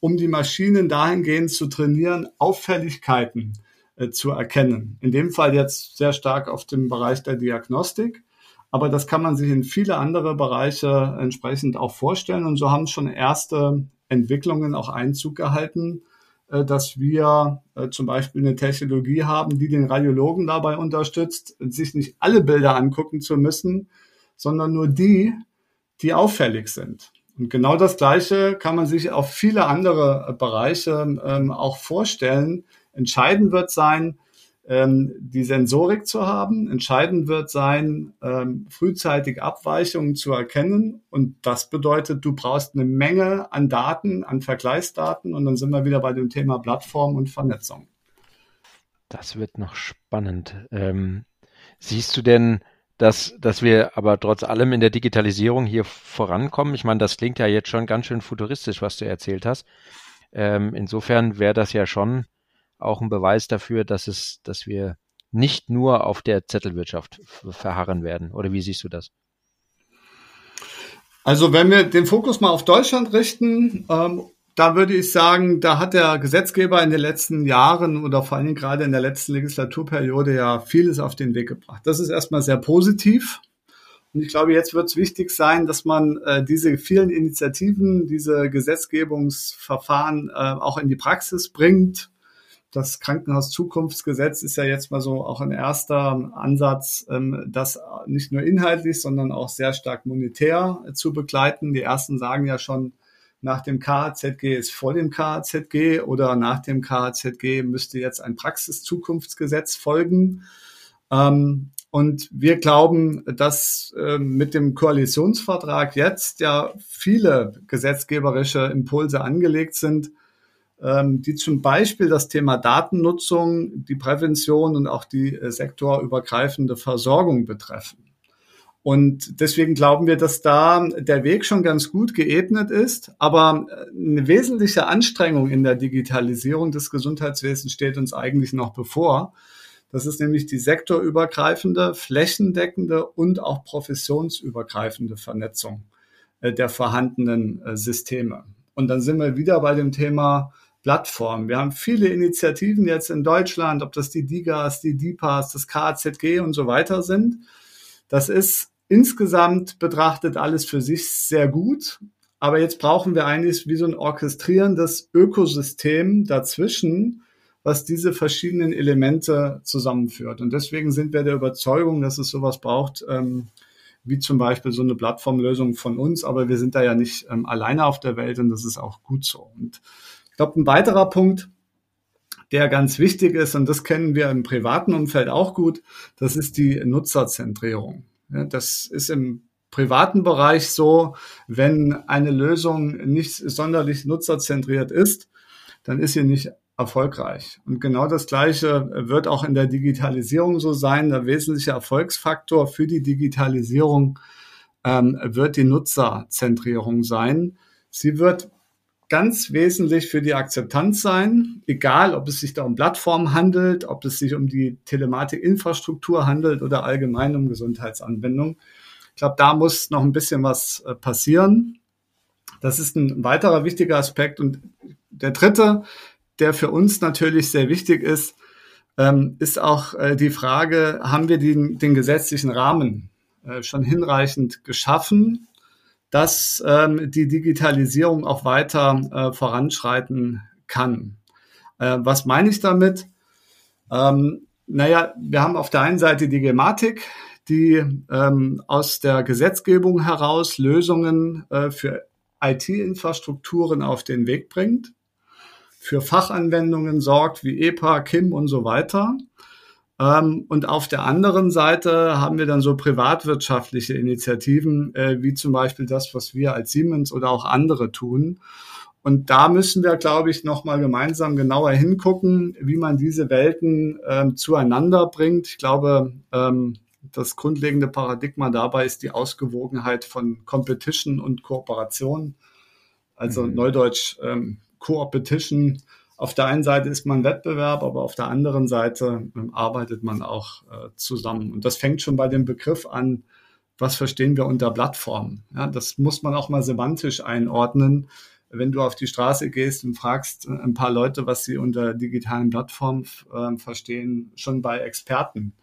um 0.00 0.16
die 0.16 0.28
Maschinen 0.28 0.88
dahingehend 0.88 1.50
zu 1.50 1.66
trainieren, 1.66 2.28
Auffälligkeiten 2.38 3.52
äh, 3.96 4.10
zu 4.10 4.30
erkennen. 4.30 4.96
In 5.00 5.12
dem 5.12 5.30
Fall 5.30 5.54
jetzt 5.54 5.96
sehr 5.96 6.12
stark 6.12 6.48
auf 6.48 6.64
dem 6.64 6.88
Bereich 6.88 7.22
der 7.22 7.36
Diagnostik. 7.36 8.22
Aber 8.70 8.88
das 8.88 9.06
kann 9.06 9.22
man 9.22 9.36
sich 9.36 9.50
in 9.50 9.64
viele 9.64 9.96
andere 9.96 10.34
Bereiche 10.36 11.16
entsprechend 11.20 11.76
auch 11.76 11.94
vorstellen. 11.94 12.46
Und 12.46 12.56
so 12.56 12.70
haben 12.70 12.86
schon 12.86 13.08
erste 13.08 13.84
Entwicklungen 14.08 14.74
auch 14.74 14.88
Einzug 14.88 15.36
gehalten, 15.36 16.02
äh, 16.48 16.64
dass 16.64 16.98
wir 16.98 17.62
äh, 17.74 17.90
zum 17.90 18.06
Beispiel 18.06 18.42
eine 18.42 18.56
Technologie 18.56 19.24
haben, 19.24 19.58
die 19.58 19.68
den 19.68 19.84
Radiologen 19.84 20.46
dabei 20.46 20.76
unterstützt, 20.76 21.56
sich 21.58 21.94
nicht 21.94 22.16
alle 22.18 22.42
Bilder 22.42 22.76
angucken 22.76 23.20
zu 23.20 23.36
müssen, 23.36 23.88
sondern 24.36 24.72
nur 24.72 24.88
die, 24.88 25.34
die 26.00 26.14
auffällig 26.14 26.68
sind. 26.68 27.12
Und 27.40 27.48
genau 27.48 27.76
das 27.76 27.96
Gleiche 27.96 28.54
kann 28.54 28.76
man 28.76 28.84
sich 28.84 29.10
auf 29.10 29.32
viele 29.32 29.64
andere 29.64 30.36
Bereiche 30.38 31.18
ähm, 31.24 31.50
auch 31.50 31.78
vorstellen. 31.78 32.64
Entscheidend 32.92 33.50
wird 33.50 33.70
sein, 33.70 34.18
ähm, 34.68 35.14
die 35.18 35.44
Sensorik 35.44 36.06
zu 36.06 36.26
haben. 36.26 36.70
Entscheidend 36.70 37.28
wird 37.28 37.48
sein, 37.48 38.12
ähm, 38.20 38.66
frühzeitig 38.68 39.42
Abweichungen 39.42 40.16
zu 40.16 40.34
erkennen. 40.34 41.00
Und 41.08 41.36
das 41.40 41.70
bedeutet, 41.70 42.22
du 42.26 42.34
brauchst 42.34 42.74
eine 42.74 42.84
Menge 42.84 43.50
an 43.54 43.70
Daten, 43.70 44.22
an 44.22 44.42
Vergleichsdaten. 44.42 45.32
Und 45.34 45.46
dann 45.46 45.56
sind 45.56 45.70
wir 45.70 45.86
wieder 45.86 46.00
bei 46.00 46.12
dem 46.12 46.28
Thema 46.28 46.58
Plattform 46.58 47.16
und 47.16 47.30
Vernetzung. 47.30 47.88
Das 49.08 49.36
wird 49.36 49.56
noch 49.56 49.76
spannend. 49.76 50.54
Ähm, 50.70 51.24
siehst 51.78 52.14
du 52.18 52.20
denn 52.20 52.60
dass, 53.00 53.34
dass 53.38 53.62
wir 53.62 53.96
aber 53.96 54.20
trotz 54.20 54.42
allem 54.42 54.74
in 54.74 54.80
der 54.80 54.90
Digitalisierung 54.90 55.64
hier 55.64 55.84
vorankommen. 55.84 56.74
Ich 56.74 56.84
meine, 56.84 56.98
das 56.98 57.16
klingt 57.16 57.38
ja 57.38 57.46
jetzt 57.46 57.70
schon 57.70 57.86
ganz 57.86 58.04
schön 58.04 58.20
futuristisch, 58.20 58.82
was 58.82 58.98
du 58.98 59.06
erzählt 59.06 59.46
hast. 59.46 59.66
Ähm, 60.32 60.74
insofern 60.74 61.38
wäre 61.38 61.54
das 61.54 61.72
ja 61.72 61.86
schon 61.86 62.26
auch 62.78 63.00
ein 63.00 63.08
Beweis 63.08 63.48
dafür, 63.48 63.84
dass 63.84 64.06
es, 64.06 64.42
dass 64.42 64.66
wir 64.66 64.98
nicht 65.30 65.70
nur 65.70 66.06
auf 66.06 66.20
der 66.20 66.46
Zettelwirtschaft 66.46 67.22
verharren 67.24 68.04
werden. 68.04 68.32
Oder 68.32 68.52
wie 68.52 68.60
siehst 68.60 68.84
du 68.84 68.90
das? 68.90 69.12
Also 71.24 71.54
wenn 71.54 71.70
wir 71.70 71.84
den 71.84 72.04
Fokus 72.04 72.42
mal 72.42 72.50
auf 72.50 72.66
Deutschland 72.66 73.14
richten, 73.14 73.86
ähm, 73.88 74.30
da 74.60 74.76
würde 74.76 74.94
ich 74.94 75.10
sagen, 75.10 75.62
da 75.62 75.78
hat 75.78 75.94
der 75.94 76.18
Gesetzgeber 76.18 76.82
in 76.82 76.90
den 76.90 77.00
letzten 77.00 77.46
Jahren 77.46 78.04
oder 78.04 78.22
vor 78.22 78.36
allem 78.36 78.54
gerade 78.54 78.84
in 78.84 78.92
der 78.92 79.00
letzten 79.00 79.32
Legislaturperiode 79.32 80.34
ja 80.34 80.60
vieles 80.60 80.98
auf 80.98 81.16
den 81.16 81.34
Weg 81.34 81.48
gebracht. 81.48 81.80
Das 81.86 81.98
ist 81.98 82.10
erstmal 82.10 82.42
sehr 82.42 82.58
positiv. 82.58 83.40
Und 84.12 84.20
ich 84.20 84.28
glaube, 84.28 84.52
jetzt 84.52 84.74
wird 84.74 84.88
es 84.88 84.96
wichtig 84.96 85.30
sein, 85.30 85.66
dass 85.66 85.86
man 85.86 86.18
äh, 86.26 86.44
diese 86.44 86.76
vielen 86.76 87.08
Initiativen, 87.08 88.06
diese 88.06 88.50
Gesetzgebungsverfahren 88.50 90.28
äh, 90.28 90.34
auch 90.34 90.76
in 90.76 90.90
die 90.90 90.96
Praxis 90.96 91.48
bringt. 91.48 92.10
Das 92.70 93.00
Krankenhauszukunftsgesetz 93.00 94.42
ist 94.42 94.56
ja 94.56 94.64
jetzt 94.64 94.90
mal 94.90 95.00
so 95.00 95.24
auch 95.24 95.40
ein 95.40 95.52
erster 95.52 96.32
Ansatz, 96.34 97.06
ähm, 97.08 97.46
das 97.48 97.78
nicht 98.04 98.30
nur 98.30 98.42
inhaltlich, 98.42 99.00
sondern 99.00 99.32
auch 99.32 99.48
sehr 99.48 99.72
stark 99.72 100.04
monetär 100.04 100.82
äh, 100.86 100.92
zu 100.92 101.14
begleiten. 101.14 101.72
Die 101.72 101.80
ersten 101.80 102.18
sagen 102.18 102.44
ja 102.44 102.58
schon, 102.58 102.92
nach 103.42 103.62
dem 103.62 103.78
KHZG 103.78 104.56
ist 104.56 104.72
vor 104.72 104.94
dem 104.94 105.10
KHZG 105.10 106.00
oder 106.00 106.36
nach 106.36 106.60
dem 106.60 106.82
KHZG 106.82 107.62
müsste 107.62 107.98
jetzt 107.98 108.20
ein 108.20 108.36
Praxiszukunftsgesetz 108.36 109.76
folgen. 109.76 110.42
Ähm, 111.10 111.70
und 111.90 112.28
wir 112.30 112.58
glauben, 112.58 113.24
dass 113.26 113.92
äh, 113.98 114.18
mit 114.18 114.54
dem 114.54 114.74
Koalitionsvertrag 114.74 115.96
jetzt 115.96 116.40
ja 116.40 116.72
viele 116.86 117.60
gesetzgeberische 117.66 118.66
Impulse 118.66 119.22
angelegt 119.22 119.74
sind, 119.74 120.12
ähm, 120.80 121.20
die 121.20 121.34
zum 121.34 121.62
Beispiel 121.62 122.08
das 122.08 122.28
Thema 122.28 122.58
Datennutzung, 122.58 123.84
die 123.84 123.96
Prävention 123.96 124.76
und 124.76 124.86
auch 124.86 125.04
die 125.04 125.34
äh, 125.34 125.50
sektorübergreifende 125.50 126.76
Versorgung 126.76 127.44
betreffen. 127.44 128.09
Und 128.82 129.40
deswegen 129.40 129.74
glauben 129.74 130.06
wir, 130.06 130.16
dass 130.16 130.40
da 130.40 130.88
der 130.88 131.22
Weg 131.22 131.44
schon 131.44 131.62
ganz 131.62 131.90
gut 131.90 132.14
geebnet 132.14 132.70
ist. 132.70 133.12
Aber 133.18 133.66
eine 133.94 134.26
wesentliche 134.26 134.86
Anstrengung 134.86 135.50
in 135.50 135.62
der 135.62 135.74
Digitalisierung 135.74 136.70
des 136.70 136.90
Gesundheitswesens 136.90 137.72
steht 137.72 137.98
uns 137.98 138.14
eigentlich 138.14 138.54
noch 138.54 138.72
bevor. 138.72 139.34
Das 139.92 140.06
ist 140.06 140.20
nämlich 140.20 140.46
die 140.46 140.58
sektorübergreifende, 140.58 141.94
flächendeckende 141.94 143.04
und 143.04 143.42
auch 143.42 143.64
professionsübergreifende 143.64 145.16
Vernetzung 145.16 145.84
äh, 146.40 146.52
der 146.52 146.68
vorhandenen 146.68 147.60
äh, 147.62 147.76
Systeme. 147.76 148.44
Und 148.74 148.88
dann 148.88 149.00
sind 149.02 149.18
wir 149.18 149.36
wieder 149.36 149.60
bei 149.60 149.74
dem 149.74 149.92
Thema 149.92 150.52
Plattform. 150.82 151.48
Wir 151.48 151.58
haben 151.58 151.72
viele 151.72 152.08
Initiativen 152.08 152.86
jetzt 152.86 153.10
in 153.10 153.24
Deutschland, 153.24 153.82
ob 153.82 153.92
das 153.92 154.08
die 154.10 154.26
DIGAS, 154.26 154.80
die 154.80 154.96
DIPAS, 154.96 155.52
das 155.52 155.66
KZG 155.66 156.40
und 156.40 156.54
so 156.54 156.66
weiter 156.66 157.02
sind. 157.02 157.44
Das 158.08 158.28
ist 158.28 158.69
insgesamt 158.90 159.78
betrachtet 159.78 160.36
alles 160.36 160.66
für 160.66 160.82
sich 160.82 161.10
sehr 161.10 161.48
gut. 161.48 162.00
Aber 162.40 162.58
jetzt 162.58 162.78
brauchen 162.78 163.14
wir 163.14 163.24
eigentlich 163.24 163.66
wie 163.66 163.76
so 163.76 163.86
ein 163.86 163.94
orchestrierendes 163.94 165.10
Ökosystem 165.14 166.24
dazwischen, 166.24 167.22
was 167.62 167.84
diese 167.84 168.12
verschiedenen 168.12 168.72
Elemente 168.72 169.60
zusammenführt. 169.62 170.40
Und 170.40 170.52
deswegen 170.52 170.90
sind 170.90 171.12
wir 171.12 171.22
der 171.22 171.34
Überzeugung, 171.34 172.00
dass 172.00 172.18
es 172.18 172.30
sowas 172.30 172.60
braucht, 172.60 173.04
ähm, 173.08 173.48
wie 174.02 174.18
zum 174.18 174.38
Beispiel 174.38 174.72
so 174.72 174.82
eine 174.82 174.94
Plattformlösung 174.94 175.74
von 175.74 175.98
uns. 175.98 176.24
Aber 176.24 176.48
wir 176.48 176.58
sind 176.58 176.74
da 176.74 176.82
ja 176.82 176.94
nicht 176.94 177.26
ähm, 177.30 177.46
alleine 177.46 177.84
auf 177.84 178.00
der 178.00 178.16
Welt 178.16 178.38
und 178.38 178.50
das 178.50 178.64
ist 178.64 178.78
auch 178.78 179.02
gut 179.02 179.24
so. 179.24 179.50
Und 179.56 179.80
ich 180.30 180.36
glaube, 180.36 180.58
ein 180.58 180.66
weiterer 180.66 181.10
Punkt, 181.10 181.48
der 182.50 182.68
ganz 182.68 182.98
wichtig 182.98 183.34
ist, 183.34 183.54
und 183.54 183.68
das 183.68 183.84
kennen 183.84 184.14
wir 184.14 184.30
im 184.30 184.42
privaten 184.42 184.94
Umfeld 184.94 185.28
auch 185.28 185.54
gut, 185.54 185.82
das 186.16 186.34
ist 186.34 186.56
die 186.56 186.82
Nutzerzentrierung. 186.84 188.04
Das 188.30 188.86
ist 188.86 189.10
im 189.10 189.42
privaten 189.70 190.22
Bereich 190.22 190.70
so, 190.70 191.16
wenn 191.46 191.92
eine 191.92 192.30
Lösung 192.30 192.96
nicht 192.96 193.36
sonderlich 193.36 194.04
nutzerzentriert 194.04 194.90
ist, 194.90 195.28
dann 195.82 196.00
ist 196.00 196.14
sie 196.14 196.24
nicht 196.24 196.50
erfolgreich. 196.76 197.60
Und 197.66 197.80
genau 197.80 198.06
das 198.06 198.26
Gleiche 198.26 198.90
wird 198.92 199.28
auch 199.28 199.44
in 199.44 199.54
der 199.54 199.66
Digitalisierung 199.66 200.60
so 200.60 200.72
sein. 200.72 201.10
Der 201.10 201.26
wesentliche 201.26 201.72
Erfolgsfaktor 201.72 202.66
für 202.66 202.86
die 202.86 203.02
Digitalisierung 203.02 204.18
ähm, 204.84 205.18
wird 205.22 205.56
die 205.56 205.64
Nutzerzentrierung 205.64 207.02
sein. 207.02 207.58
Sie 207.90 208.18
wird 208.18 208.50
ganz 209.10 209.52
wesentlich 209.52 210.08
für 210.08 210.22
die 210.22 210.34
Akzeptanz 210.34 211.02
sein, 211.02 211.62
egal 211.66 212.14
ob 212.14 212.28
es 212.28 212.40
sich 212.40 212.54
da 212.54 212.62
um 212.62 212.76
Plattformen 212.76 213.34
handelt, 213.34 213.84
ob 213.84 214.04
es 214.04 214.20
sich 214.20 214.34
um 214.34 214.46
die 214.46 214.78
Telematikinfrastruktur 214.86 216.26
handelt 216.26 216.62
oder 216.62 216.84
allgemein 216.84 217.34
um 217.34 217.48
Gesundheitsanwendungen. 217.48 218.56
Ich 219.10 219.16
glaube, 219.16 219.34
da 219.36 219.54
muss 219.54 219.90
noch 219.90 220.02
ein 220.02 220.12
bisschen 220.12 220.44
was 220.44 220.82
äh, 220.86 220.94
passieren. 220.94 221.80
Das 222.60 222.78
ist 222.78 222.94
ein 222.96 223.24
weiterer 223.24 223.64
wichtiger 223.64 223.98
Aspekt. 223.98 224.38
Und 224.38 224.60
der 225.10 225.32
dritte, 225.32 225.82
der 226.38 226.54
für 226.54 226.70
uns 226.70 227.00
natürlich 227.00 227.50
sehr 227.50 227.68
wichtig 227.68 228.04
ist, 228.04 228.36
ähm, 228.96 229.36
ist 229.40 229.58
auch 229.58 229.94
äh, 229.94 230.14
die 230.14 230.30
Frage, 230.30 231.00
haben 231.02 231.28
wir 231.28 231.38
den, 231.38 231.78
den 231.78 231.94
gesetzlichen 231.94 232.50
Rahmen 232.50 233.10
äh, 233.44 233.64
schon 233.64 233.82
hinreichend 233.82 234.62
geschaffen? 234.62 235.48
Dass 236.10 236.62
ähm, 236.66 237.10
die 237.10 237.28
Digitalisierung 237.28 238.26
auch 238.26 238.44
weiter 238.44 239.00
äh, 239.12 239.32
voranschreiten 239.32 240.42
kann. 240.66 241.16
Äh, 241.78 241.98
was 242.00 242.26
meine 242.26 242.50
ich 242.50 242.60
damit? 242.60 243.06
Ähm, 243.90 244.46
naja, 244.66 245.14
wir 245.20 245.42
haben 245.42 245.56
auf 245.56 245.70
der 245.70 245.82
einen 245.82 245.98
Seite 245.98 246.28
die 246.28 246.40
Gematik, 246.40 247.02
die 247.48 247.82
ähm, 248.10 248.62
aus 248.68 249.00
der 249.00 249.22
Gesetzgebung 249.22 250.04
heraus 250.04 250.58
Lösungen 250.58 251.44
äh, 251.50 251.70
für 251.70 252.06
IT-Infrastrukturen 252.42 253.82
auf 253.82 254.04
den 254.04 254.26
Weg 254.26 254.48
bringt, 254.48 254.92
für 255.78 256.00
Fachanwendungen 256.00 257.00
sorgt 257.00 257.42
wie 257.42 257.60
EPA, 257.60 258.00
KIM 258.00 258.32
und 258.32 258.48
so 258.48 258.64
weiter. 258.64 259.16
Ähm, 260.00 260.46
und 260.48 260.66
auf 260.66 260.88
der 260.88 261.04
anderen 261.04 261.50
Seite 261.50 262.18
haben 262.18 262.38
wir 262.38 262.46
dann 262.46 262.62
so 262.62 262.74
privatwirtschaftliche 262.74 263.94
Initiativen, 263.94 264.94
äh, 264.94 265.22
wie 265.22 265.34
zum 265.34 265.52
Beispiel 265.52 265.84
das, 265.84 266.14
was 266.14 266.34
wir 266.34 266.54
als 266.54 266.72
Siemens 266.72 267.12
oder 267.12 267.28
auch 267.30 267.44
andere 267.44 267.92
tun. 267.92 268.40
Und 269.02 269.28
da 269.30 269.48
müssen 269.48 269.82
wir, 269.82 269.96
glaube 269.96 270.30
ich, 270.30 270.42
nochmal 270.42 270.80
gemeinsam 270.80 271.36
genauer 271.36 271.72
hingucken, 271.72 272.56
wie 272.60 272.76
man 272.76 272.96
diese 272.96 273.28
Welten 273.28 274.00
ähm, 274.06 274.36
zueinander 274.36 275.06
bringt. 275.06 275.48
Ich 275.48 275.58
glaube, 275.58 276.12
ähm, 276.32 276.76
das 277.12 277.36
grundlegende 277.36 277.88
Paradigma 277.88 278.50
dabei 278.50 278.86
ist 278.86 279.02
die 279.02 279.10
Ausgewogenheit 279.10 280.04
von 280.04 280.44
Competition 280.46 281.20
und 281.20 281.42
Kooperation. 281.42 282.36
Also 283.16 283.42
mhm. 283.42 283.54
Neudeutsch 283.54 284.16
ähm, 284.22 284.58
Co-Opetition 284.78 285.78
auf 286.20 286.34
der 286.34 286.44
einen 286.44 286.62
Seite 286.62 286.90
ist 286.90 287.06
man 287.06 287.24
Wettbewerb, 287.24 287.82
aber 287.82 288.02
auf 288.02 288.14
der 288.14 288.28
anderen 288.28 288.68
Seite 288.68 289.30
ähm, 289.34 289.54
arbeitet 289.54 290.02
man 290.02 290.20
auch 290.20 290.64
äh, 290.70 290.90
zusammen. 290.94 291.50
Und 291.50 291.64
das 291.64 291.78
fängt 291.78 292.02
schon 292.02 292.16
bei 292.16 292.28
dem 292.28 292.44
Begriff 292.44 292.84
an, 292.84 293.24
was 293.78 293.96
verstehen 293.96 294.36
wir 294.36 294.44
unter 294.44 294.70
Plattform? 294.70 295.44
Ja, 295.54 295.66
das 295.66 295.96
muss 295.96 296.22
man 296.22 296.34
auch 296.34 296.50
mal 296.50 296.62
semantisch 296.62 297.24
einordnen. 297.24 298.10
Wenn 298.50 298.70
du 298.70 298.82
auf 298.82 298.96
die 298.96 299.06
Straße 299.06 299.48
gehst 299.48 299.82
und 299.82 299.94
fragst 299.94 300.46
äh, 300.46 300.50
ein 300.50 300.74
paar 300.74 300.90
Leute, 300.90 301.26
was 301.26 301.46
sie 301.46 301.56
unter 301.56 301.94
digitalen 301.94 302.50
Plattformen 302.50 303.06
äh, 303.32 303.56
verstehen, 303.56 304.30
schon 304.34 304.60
bei 304.60 304.80
Experten 304.80 305.54